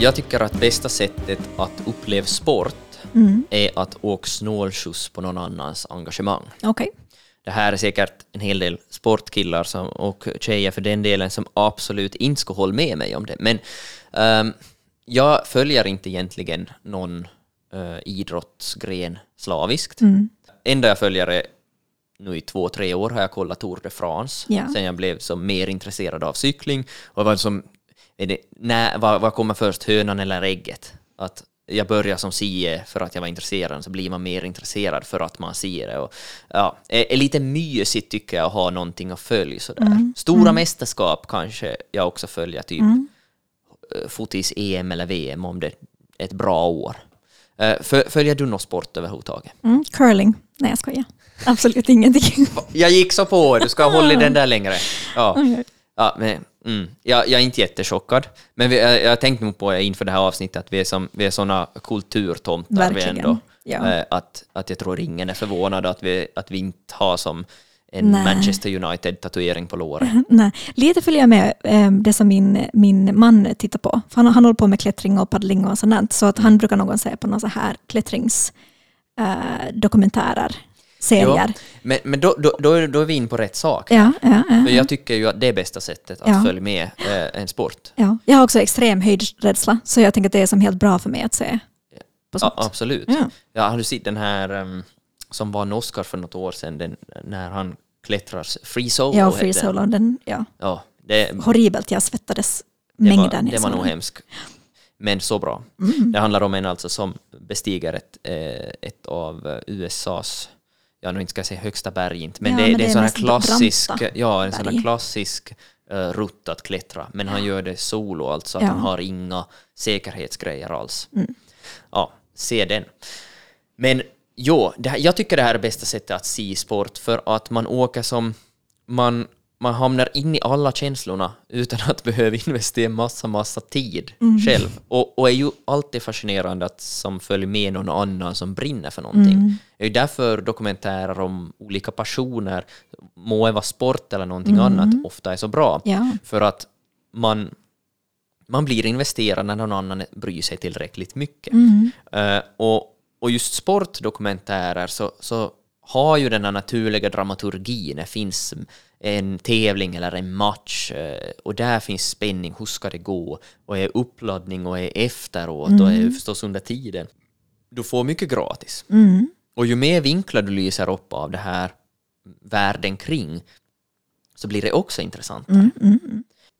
[0.00, 2.74] Jag tycker att bästa sättet att uppleva sport
[3.14, 3.44] Mm.
[3.50, 6.42] är att åka snålskjuts på någon annans engagemang.
[6.62, 6.90] Okej.
[7.48, 11.46] Det här är säkert en hel del sportkillar som, och tjejer för den delen som
[11.54, 13.36] absolut inte skulle hålla med mig om det.
[13.38, 13.58] Men
[14.12, 14.52] ehm,
[15.04, 17.26] jag följer inte egentligen någon
[17.74, 20.00] uh, idrottsgren slaviskt.
[20.00, 20.28] Mm.
[20.64, 21.42] Enda jag följer är
[22.18, 24.46] nu i två, tre år har jag kollat Tour de France.
[24.48, 24.68] Ja.
[24.72, 26.84] Sen jag blev som mer intresserad av cykling.
[27.06, 27.62] Och vad, som,
[28.16, 30.92] är det, när, vad, vad kommer först, hönan eller ägget?
[31.18, 35.04] Att jag började som sie för att jag var intresserad, så blir man mer intresserad
[35.04, 35.98] för att man ser det.
[35.98, 36.14] Och,
[36.48, 39.82] ja, är, är lite mysigt tycker jag att ha någonting att följa sådär.
[39.82, 40.14] Mm.
[40.16, 45.72] Stora mästerskap kanske jag också följer, typ eh, fotis-EM eller VM om det är
[46.18, 46.96] ett bra år.
[47.58, 49.52] Eh, fö- Följer du någon sport överhuvudtaget?
[49.64, 49.84] Mm.
[49.92, 50.34] Curling.
[50.58, 51.04] Nej, jag skojar.
[51.46, 52.46] Absolut ingenting.
[52.72, 54.74] Jag gick så på, du ska hålla den där längre.
[55.16, 55.38] Ja,
[55.96, 58.26] ja men, mm, jag, jag är inte jättechockad.
[58.54, 61.08] Men vi, jag, jag tänkte nog på inför det här avsnittet att vi är, som,
[61.12, 63.36] vi är såna kulturtomtar vi Verkligen, ändå.
[63.64, 63.92] ja.
[63.92, 67.44] Eh, Att, att jag tror ingen är förvånad att vi, att vi inte har som
[67.92, 68.24] en Nej.
[68.24, 70.08] Manchester United-tatuering på låret.
[70.28, 74.00] Nej, lite följer jag med eh, det som min, min man tittar på.
[74.08, 76.12] För han, han håller på med klättring och paddling och sånt.
[76.12, 80.62] Så att han brukar någon se på någon så här klättringsdokumentärer, eh,
[81.00, 81.26] serier.
[81.26, 81.48] Ja,
[81.82, 83.90] men men då, då, då, är, då är vi in på rätt sak.
[83.90, 86.42] Ja, ja, ja, För jag tycker ju att det är bästa sättet att Ja.
[86.44, 87.92] följa med eh, en sport.
[87.94, 88.18] ja.
[88.24, 91.10] Jag har också extrem höjdrädsla, så jag tänker att det är som helt bra för
[91.10, 91.58] mig att se
[92.30, 92.54] på Ja, sånt.
[92.56, 93.04] absolut.
[93.08, 93.30] Ja.
[93.52, 94.82] Ja, har du sett den här um,
[95.30, 99.18] som var en Oscar för något år sedan, den, när han klättrar free solo?
[99.18, 99.52] Ja, Free.
[99.52, 100.44] Solo, den, ja.
[100.58, 102.64] Ja, det, horribelt, jag svettades
[102.98, 104.22] det, var, det var nog hemskt.
[104.98, 105.62] Men så bra.
[105.82, 106.12] Mm.
[106.12, 110.48] Det handlar om en alltså som bestiger ett, eh, ett av eh, USAs,
[111.00, 112.92] jag nu inte ska säga högsta berg inte, men Ja, det, men det är en
[112.92, 115.54] sån här klassisk, ja, en sån här klassisk
[115.92, 117.06] uh, rutt att klättra.
[117.14, 118.70] Men han gör det solo, alltså att Ja.
[118.70, 121.08] han har inga säkerhetsgrejer alls.
[121.16, 121.34] Mm.
[121.90, 122.84] Ja, se den.
[123.76, 124.02] Men
[124.36, 127.66] jo, det jag tycker det här är bästa sättet att se sport för att man
[127.66, 128.34] åker som...
[128.86, 129.28] Man,
[129.60, 134.38] man hamnar in i alla känslorna utan att behöva investera massa, massa tid Mm.
[134.40, 134.80] själv.
[134.88, 139.02] Och, och är ju alltid fascinerande att som följer med någon annan som brinner för
[139.02, 139.32] någonting.
[139.32, 139.54] Mm.
[139.78, 142.64] Det är ju därför dokumentärer om olika passioner,
[143.16, 144.66] må det vara sport eller någonting Mm.
[144.66, 145.80] annat, ofta är så bra.
[145.84, 146.12] Ja.
[146.24, 146.66] För att
[147.12, 147.54] man,
[148.48, 151.52] man blir investerad när någon annan bryr sig tillräckligt mycket.
[151.52, 151.90] Mm.
[152.12, 157.96] Eh, och, och just sportdokumentärer så, så har ju den här naturliga dramaturgin.
[157.96, 158.54] Det finns
[159.00, 162.54] en tävling eller en match eh, och där finns spänning.
[162.58, 163.38] Hur ska det gå?
[163.66, 167.06] Och är uppladdning och är efteråt och är förstås under tiden.
[167.70, 168.84] Du får mycket gratis.
[168.90, 169.28] Mm.
[169.56, 171.72] Och ju mer vinklar du lyser upp av det här
[172.40, 173.42] världen kring
[174.34, 175.48] så blir det också intressant.
[175.48, 175.70] Mm.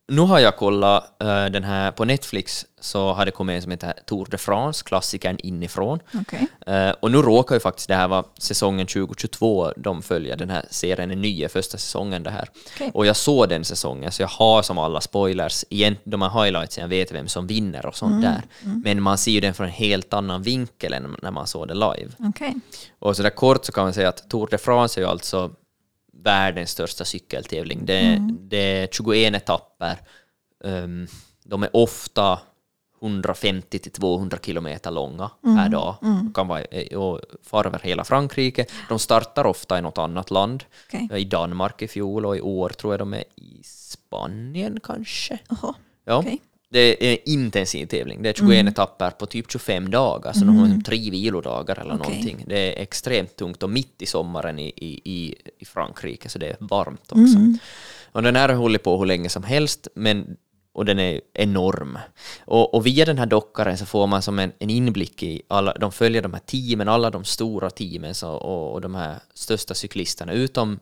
[0.09, 0.19] Mm.
[0.19, 0.25] Mm.
[0.25, 3.71] Nu har jag kollat eh, den här på Netflix så har det kommit en som
[3.71, 5.99] heter Tour de France, klassikern inifrån.
[6.13, 6.47] Okej.
[6.67, 10.37] Eh, och nu råkar ju faktiskt det här vara säsongen 2022 de följer.
[10.37, 12.49] Den här serien är ny, är första säsongen det här.
[12.75, 12.91] Okej.
[12.93, 16.81] Och jag såg den säsongen så jag har som alla spoilers, igen, de här highlightsen,
[16.81, 18.41] jag vet vem som vinner och sånt där.
[18.83, 21.73] Men man ser ju den från en helt annan vinkel än när man såg det
[21.73, 22.11] live.
[22.19, 22.55] Okej.
[22.99, 25.51] Och så där kort så kan man säga att Tour de France är ju alltså
[26.23, 27.85] världens största cykeltävling.
[27.85, 29.97] Det, det är 21 etapper.
[30.63, 31.07] Um,
[31.43, 32.39] de är ofta
[33.01, 35.95] 150 till 200 kilometer långa per dag.
[36.01, 38.65] De kan vara eh, och fara över hela Frankrike.
[38.89, 40.63] De startar ofta i något annat land.
[40.87, 41.21] Okej.
[41.21, 45.39] I Danmark i fjol och i år tror jag de är i Spanien kanske.
[45.49, 45.73] Jaha.
[46.05, 46.23] Ja.
[46.71, 48.21] Det är en intensiv tävling.
[48.21, 51.95] Det är 21 etapper på typ 25 dagar, så de har liksom tre vilodagar eller
[51.95, 52.09] Okej.
[52.09, 52.45] någonting.
[52.47, 56.57] Det är extremt tungt och mitt i sommaren i, i, i, Frankrike, så det är
[56.59, 57.37] varmt också.
[58.11, 60.37] Och den här har hållit på hur länge som helst, men,
[60.73, 61.99] och den är enorm.
[62.45, 65.73] Och, och via den här dockaren så får man som en, en inblick i alla,
[65.73, 69.73] de följer de här teamen, alla de stora teamen så, och, och de här största
[69.73, 70.79] cyklisterna, utom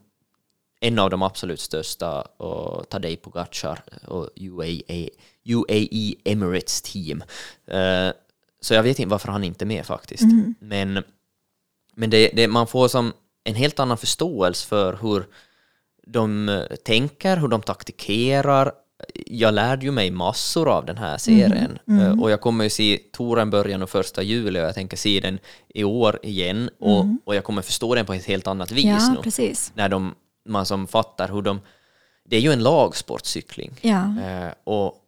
[0.80, 5.10] en av de absolut största, och Tadej Pogacar och UAE,
[5.46, 7.24] UAE Emirates team.
[7.68, 8.10] Eh,
[8.62, 10.24] så jag vet inte varför han inte är med faktiskt.
[10.60, 11.04] Men,
[11.96, 13.14] men det, det, man får som
[13.44, 15.26] en helt annan förståelse för hur
[16.08, 18.72] de tänker, hur de taktikerar.
[19.26, 23.00] Jag lärde ju mig massor av den här serien Eh, och jag kommer ju se
[23.12, 27.36] touren början och första juli och jag tänker se den i år igen och, och
[27.36, 29.72] jag kommer förstå den på ett helt annat vis Ja, nu precis.
[29.76, 30.16] när de,
[30.48, 31.62] man som fattar hur de...
[32.24, 33.72] Det är ju en lagsportcykling.
[33.82, 34.22] Ja.
[34.22, 35.04] Eh, och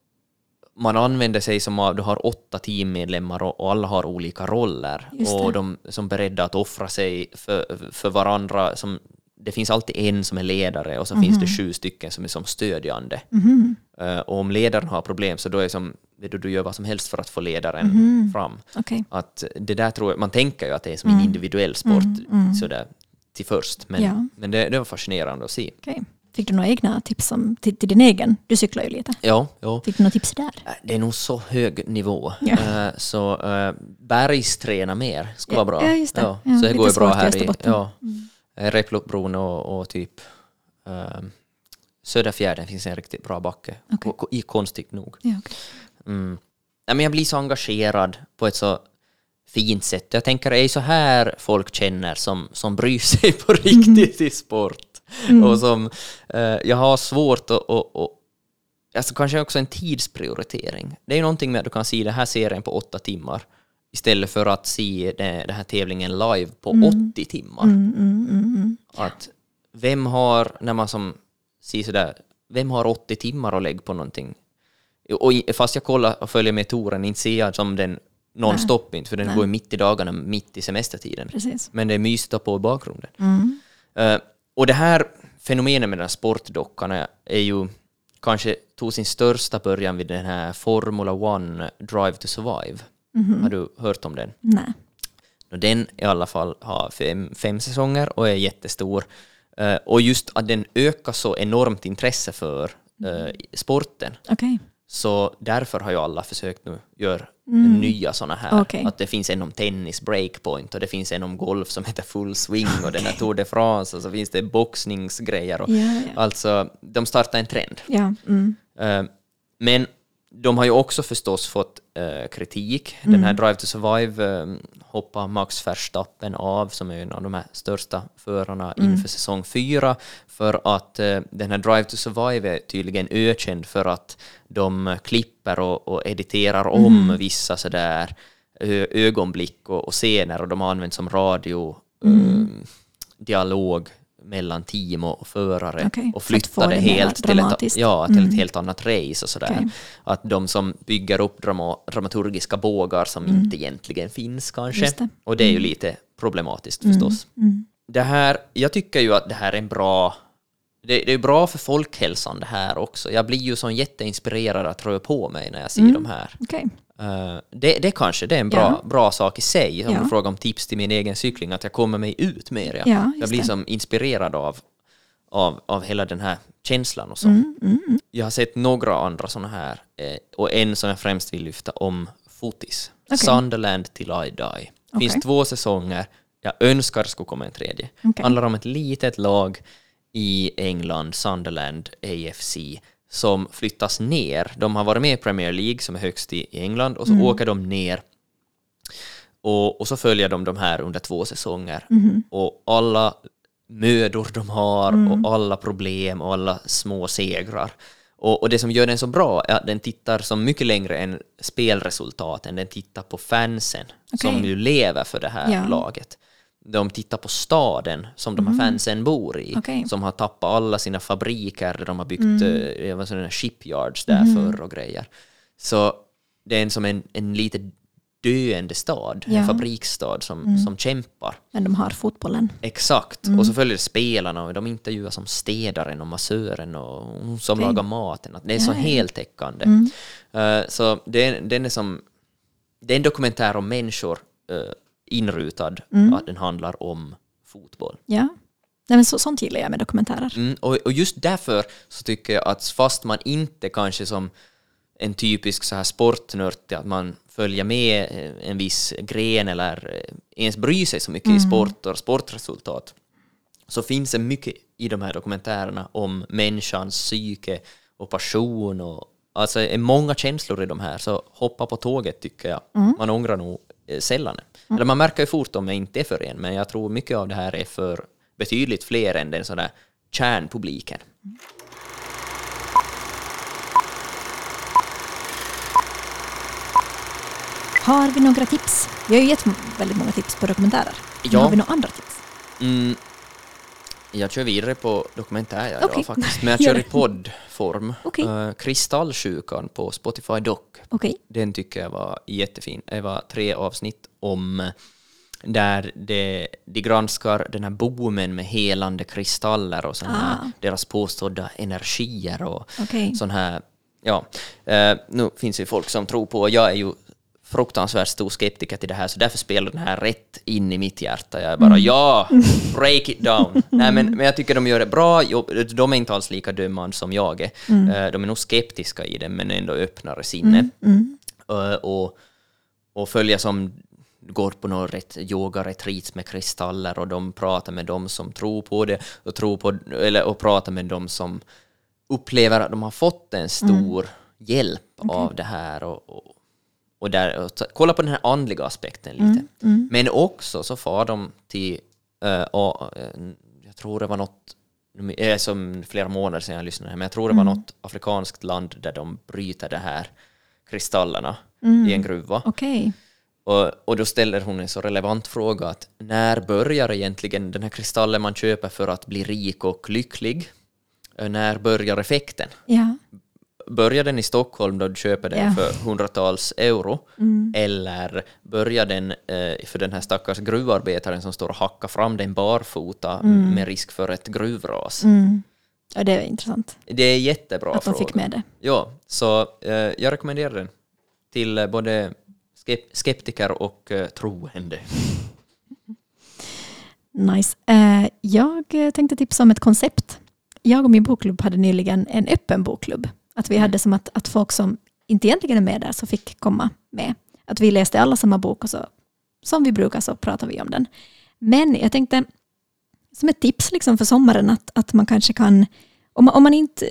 [0.79, 5.09] man använder sig som av, du har åtta teammedlemmar och, alla har olika roller.
[5.43, 8.75] Och de som är beredda att offra sig för, för varandra.
[8.75, 8.99] Som,
[9.41, 12.27] det finns alltid en som är ledare och så finns det sju stycken som är
[12.27, 13.21] som stödjande.
[13.97, 16.75] Eh, och om ledaren har problem så då är det som, du, du gör vad
[16.75, 17.89] som helst för att få ledaren
[18.33, 18.57] fram.
[18.75, 19.03] Okej.
[19.09, 22.03] Att det där tror jag, man tänker ju att det är som en individuell sport
[22.59, 22.87] sådär
[23.39, 23.89] till först.
[23.89, 24.27] Men, Ja.
[24.35, 25.71] men det, det var fascinerande att se.
[25.77, 26.01] Okej.
[26.35, 28.35] Fick du några egna tips om, till, till din egen?
[28.47, 29.11] Du cyklar ju lite.
[29.21, 29.81] Ja, ja.
[29.85, 30.51] Fick du några tips där?
[30.65, 32.33] Äh, Det är nog så hög nivå.
[32.41, 32.57] Ja.
[32.87, 35.83] Eh, Så uh, bergsträna mer ska Ja, vara bra.
[35.89, 36.21] ja, just det.
[36.21, 38.27] Ja, så det går ju bra här i ja, mm.
[38.71, 40.21] Reploppbron och, och typ
[40.89, 41.21] uh,
[42.03, 43.75] Söderfjärden finns en riktigt bra backe.
[44.31, 45.15] I konstigt nog.
[45.21, 45.57] Ja, okej.
[46.05, 46.37] Mm.
[46.87, 48.79] Men jag blir så engagerad på ett så
[49.51, 50.07] fint sätt.
[50.13, 54.29] Jag tänker, det är så här folk känner som, som bryr sig på riktigt i
[54.29, 54.85] sport.
[55.43, 55.89] Och som,
[56.29, 58.09] eh, jag har svårt att, att, att
[58.95, 60.95] alltså kanske också en tidsprioritering.
[61.05, 63.41] Det är ju någonting med att du kan se den här serien på åtta timmar
[63.91, 66.69] istället för att se den, här tävlingen live på
[67.11, 67.63] 80 timmar.
[67.63, 68.77] Mm, mm, mm, mm.
[68.95, 69.29] Att
[69.71, 71.13] vem har, när man som
[71.61, 72.13] ser sådär,
[72.49, 74.35] vem har 80 timmar att lägga på någonting?
[75.19, 77.99] Och fast jag kollar och följer med touren, inte ser jag som den
[78.33, 81.27] nonstop inte, för den går ju mitt i dagarna, mitt i semestertiden.
[81.27, 81.69] Precis.
[81.73, 83.09] Men det är mysigt att ha på i bakgrunden.
[83.19, 83.59] Mm.
[83.95, 84.19] Eh,
[84.55, 85.07] och det här
[85.39, 87.67] fenomenet med de här sportdockarna är ju
[88.21, 92.79] kanske tog sin största början vid den här Formula One Drive to Survive.
[93.41, 94.31] Har du hört om den?
[94.39, 94.73] Nej.
[95.49, 99.03] Den i alla fall har fem, fem säsonger och är jättestor.
[99.57, 102.71] Eh, och just att den ökar så enormt intresse för
[103.05, 104.13] eh, sporten.
[104.29, 104.59] Okej.
[104.91, 107.27] Så därför har ju alla försökt nu göra
[107.79, 108.49] nya sådana här.
[108.51, 108.61] Mm.
[108.61, 108.83] Okej.
[108.85, 112.03] Att det finns en om tennis, breakpoint, och det finns en om golf som heter
[112.03, 115.61] full swing, och den här Tour de France, och så finns det boxningsgrejer.
[115.61, 116.21] Och, Ja, ja.
[116.21, 117.81] Alltså, de startar en trend.
[117.87, 118.13] Ja.
[118.27, 118.55] Mm.
[118.79, 119.03] Eh,
[119.59, 119.87] Men
[120.31, 122.95] de har ju också förstås fått eh, kritik.
[123.03, 124.47] Den här Drive to Survive eh,
[124.81, 129.95] hoppar Max Verstappen av, som är en av de här största förarna inför säsong fyra,
[130.27, 135.59] för att eh, den här Drive to Survive är tydligen ökänd för att de klipper
[135.59, 138.15] och, och editerar om vissa sådär
[138.91, 142.11] ögonblick och, och scener och de har använt som radio eh,
[143.17, 143.89] dialog
[144.29, 147.39] mellan team och förare Okej, och för att få flytta det det mer helt till
[147.39, 149.51] ett, ja, till ett helt annat race och sådär.
[149.51, 149.67] Okej.
[150.03, 154.85] Att de som bygger upp drama, dramaturgiska bågar som inte egentligen finns kanske.
[154.97, 155.07] Det.
[155.23, 157.27] Och det är ju lite problematiskt förstås.
[157.87, 160.15] Det här, jag tycker ju att det här är en bra
[160.81, 163.11] det, det är bra för folkhälsan det här också.
[163.11, 166.33] Jag blir ju så jätteinspirerad att röra på mig när jag ser de här.
[166.39, 166.67] Okej.
[166.99, 168.87] Eh, det, det kanske det är en bra, Ja.
[168.89, 169.99] bra sak i sig, om Ja.
[170.03, 172.73] du frågar om tips till min egen cykling, att jag kommer mig ut mer.
[172.73, 172.83] Ja.
[172.85, 173.45] Ja, jag blir det.
[173.45, 174.57] som inspirerad av,
[175.31, 177.27] av, av hela den här känslan och så.
[177.27, 177.99] Mm, mm, mm.
[178.11, 181.71] Jag har sett några andra sådana här, eh, och en som jag främst vill lyfta
[181.71, 182.91] om fotis.
[183.05, 183.17] Okej.
[183.17, 184.71] Sunderland till I die.
[184.91, 185.21] Det finns Okej.
[185.21, 186.05] två säsonger,
[186.41, 187.89] jag önskar det skulle komma en tredje.
[188.03, 188.23] Okej.
[188.23, 189.61] handlar om ett litet lag
[190.13, 192.57] i England, Sunderland AFC,
[193.11, 194.51] som flyttas ner.
[194.57, 197.25] De har varit med i Premier League som är högst i England och så Mm.
[197.25, 198.01] åker de ner
[199.41, 201.85] och, och så följer de de här under två säsonger.
[201.89, 202.23] Mhm.
[202.29, 203.13] Och alla
[203.69, 205.25] mödor de har Mm.
[205.25, 207.71] och alla problem och alla små segrar.
[208.17, 210.97] Och, och det som gör den så bra är att den tittar så mycket längre
[210.97, 212.55] än spelresultaten.
[212.55, 213.85] Den tittar på fansen
[214.21, 214.47] som Okej.
[214.49, 215.67] ju lever för det här Ja.
[215.67, 216.17] laget.
[216.65, 219.59] De tittar på staden som de här fansen bor i, Mm.
[219.59, 219.85] Okej.
[219.89, 222.97] som har tappat alla sina fabriker där de har byggt mm.
[222.97, 224.35] vad sådana shipyards där Mm.
[224.35, 225.05] förr och grejer.
[225.57, 225.93] Så
[226.45, 227.71] det är en som en, en lite
[228.23, 229.37] döende stad, Ja.
[229.39, 231.35] en fabriksstad som, som kämpar.
[231.51, 232.51] Men de har fotbollen.
[232.61, 237.59] Exakt, och så följer det spelarna och de intervjuas som städaren och massören och som
[237.59, 237.65] Okej.
[237.67, 238.37] lagar maten.
[238.43, 238.81] Det är så Ja, ja.
[238.81, 239.65] heltäckande.
[239.65, 239.89] Mm.
[240.31, 242.01] Eh, så det, den är som...
[242.81, 244.19] Det är en dokumentär om människor
[244.51, 244.57] uh,
[245.09, 246.13] inrutad, Mm.
[246.13, 247.97] att den handlar om fotboll.
[248.05, 248.27] Ja.
[248.89, 250.33] Nej, men så, sånt gillar jag med dokumentärer.
[250.37, 254.29] Mm, och, och just därför så tycker jag att fast man inte kanske som
[254.99, 260.15] en typisk så här sportnörd, att man följer med eh, en viss gren eller eh,
[260.43, 262.93] ens bryr sig så mycket i sport och sportresultat,
[263.67, 267.59] så finns det mycket i de här dokumentärerna om människans psyke
[267.97, 272.49] och passion och alltså är många känslor i de här, så hoppa på tåget tycker
[272.49, 272.61] jag.
[272.97, 273.59] Man ångrar nog
[273.99, 274.73] sällan det.
[274.75, 277.17] Eller man märker ju fort om det inte är för en, men jag tror mycket
[277.17, 278.05] av det här är för
[278.39, 279.71] betydligt fler än den sådär
[280.11, 280.99] kärnpubliken.
[287.83, 288.89] Har vi några tips?
[289.09, 289.45] Vi har ju gett
[289.79, 290.93] väldigt många tips på dokumentärer.
[291.23, 291.39] Men Ja.
[291.39, 292.19] Har vi några andra tips?
[292.61, 292.95] Mm,
[294.11, 295.89] jag kör vidare på dokumentär Okej.
[295.91, 297.93] idag faktiskt, men jag kör i poddform.
[298.03, 298.25] Okej.
[298.25, 300.59] Eh, Kristallsjukan på Spotify Doc.
[300.89, 301.15] Okej.
[301.27, 302.81] Den tycker jag var jättefin.
[302.85, 304.67] Det var tre avsnitt om eh,
[305.43, 310.51] där det, de granskar den här boomen med helande kristaller och såna här, Ah.
[310.59, 313.15] deras påstådda energier och Okej.
[313.15, 313.61] sån här,
[314.03, 314.25] ja.
[314.65, 316.91] Eh, nu finns det ju folk som tror på, jag är ju
[317.51, 321.01] fruktansvärt stor skeptiker till det här, så därför spelar den här rätt in i mitt
[321.01, 321.41] hjärta.
[321.41, 322.29] Jag är bara ja,
[322.75, 323.63] break it down.
[323.69, 325.23] Nej, men, men jag tycker de gör det bra.
[325.73, 327.51] De är inte alls lika dömande som jag är.
[327.89, 330.69] Eh, De är nog skeptiska i det, men ändå öppnare sinne.
[331.49, 332.17] Eh, Och,
[332.93, 333.73] och följer som
[334.21, 338.85] går på några ret- yoga-retreats med kristaller och de pratar med dem som tror på
[338.85, 341.41] det och, tror på, eller, och pratar med dem som
[342.09, 344.05] upplever att de har fått en stor
[344.37, 346.23] hjälp av det här och, och,
[346.99, 349.45] och, där, och ta, kolla på den här andliga aspekten lite.
[349.91, 351.79] Men också så far de till,
[352.51, 353.09] och, eh,
[353.65, 354.55] jag tror det var något,
[355.17, 358.75] eh, som flera månader sedan jag lyssnade, men jag tror det var något afrikanskt land
[358.79, 360.07] där de bryter det här
[360.69, 361.37] kristallerna
[361.87, 362.41] i en gruva.
[362.45, 362.93] Okej.
[363.43, 367.69] Och, och då ställer hon en så relevant fråga att när börjar egentligen den här
[367.69, 370.51] kristallen man köper för att bli rik och lycklig?
[371.29, 372.47] När börjar effekten?
[372.65, 372.97] Ja.
[373.69, 375.51] Börjar den i Stockholm då du köper den Ja.
[375.51, 376.99] för hundratals euro?
[377.53, 382.33] Eller börjar den eh, för den här stackars gruvarbetaren som står och hackar fram den
[382.33, 385.03] barfota med risk för ett gruvras?
[385.03, 385.43] Mm.
[385.95, 387.97] ja, det är intressant Det är jättebra att de fråga.
[388.07, 388.41] fick med det.
[388.59, 390.67] Ja, så eh, jag rekommenderar den
[391.33, 392.13] till eh, både
[392.67, 394.79] skep- skeptiker och eh, troende.
[397.13, 397.55] Nice.
[397.67, 398.63] Eh, jag
[398.93, 400.19] tänkte tipsa om ett koncept.
[400.61, 403.07] Jag och min bokklubb hade nyligen en öppen bokklubb.
[403.39, 404.77] Att vi hade som att, att folk som
[405.07, 407.15] inte egentligen är med där så fick komma med.
[407.45, 408.85] Att vi läste alla samma bok och så,
[409.43, 410.85] som vi brukar så pratar vi om den.
[411.39, 412.23] Men jag tänkte
[413.17, 415.65] som ett tips liksom för sommaren att, att man kanske kan,
[416.13, 416.89] om man, om man inte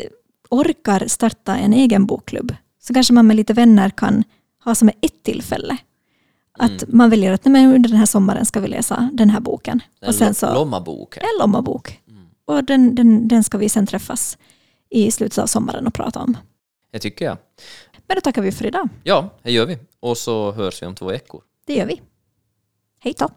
[0.51, 4.25] orkar starta en egen bokklubb så kanske man med lite vänner kan
[4.65, 5.77] ha som ett tillfälle.
[6.59, 9.41] Att man väljer att nej, men under den här sommaren ska vi läsa den här
[9.41, 9.83] boken.
[10.01, 11.23] Den och sen lo- så, Lommaboken.
[11.23, 12.01] en Lommabok.
[12.45, 14.39] Och den, den, den ska vi sen träffas
[14.91, 16.37] i slutet av sommaren och prata om.
[16.93, 17.37] Det tycker jag.
[18.07, 18.89] Men då tackar vi för idag.
[19.03, 19.79] Ja, det gör vi.
[20.01, 21.43] Och så hörs vi om två veckor.
[21.67, 22.01] Det gör vi.
[23.01, 23.29] Hej då.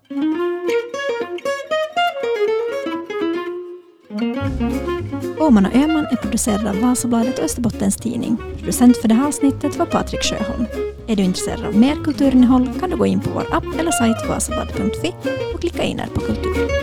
[5.40, 8.38] Åman och Öman är producerad av Vasabladet och Österbottens Tidning.
[8.58, 10.66] Producent för det här avsnittet var Patrik Sjöholm.
[11.08, 14.30] Är du intresserad av mer kulturinnehåll kan du gå in på vår app eller sajt
[14.30, 15.14] vasabladet.fi
[15.54, 16.81] och klicka in här på kultur.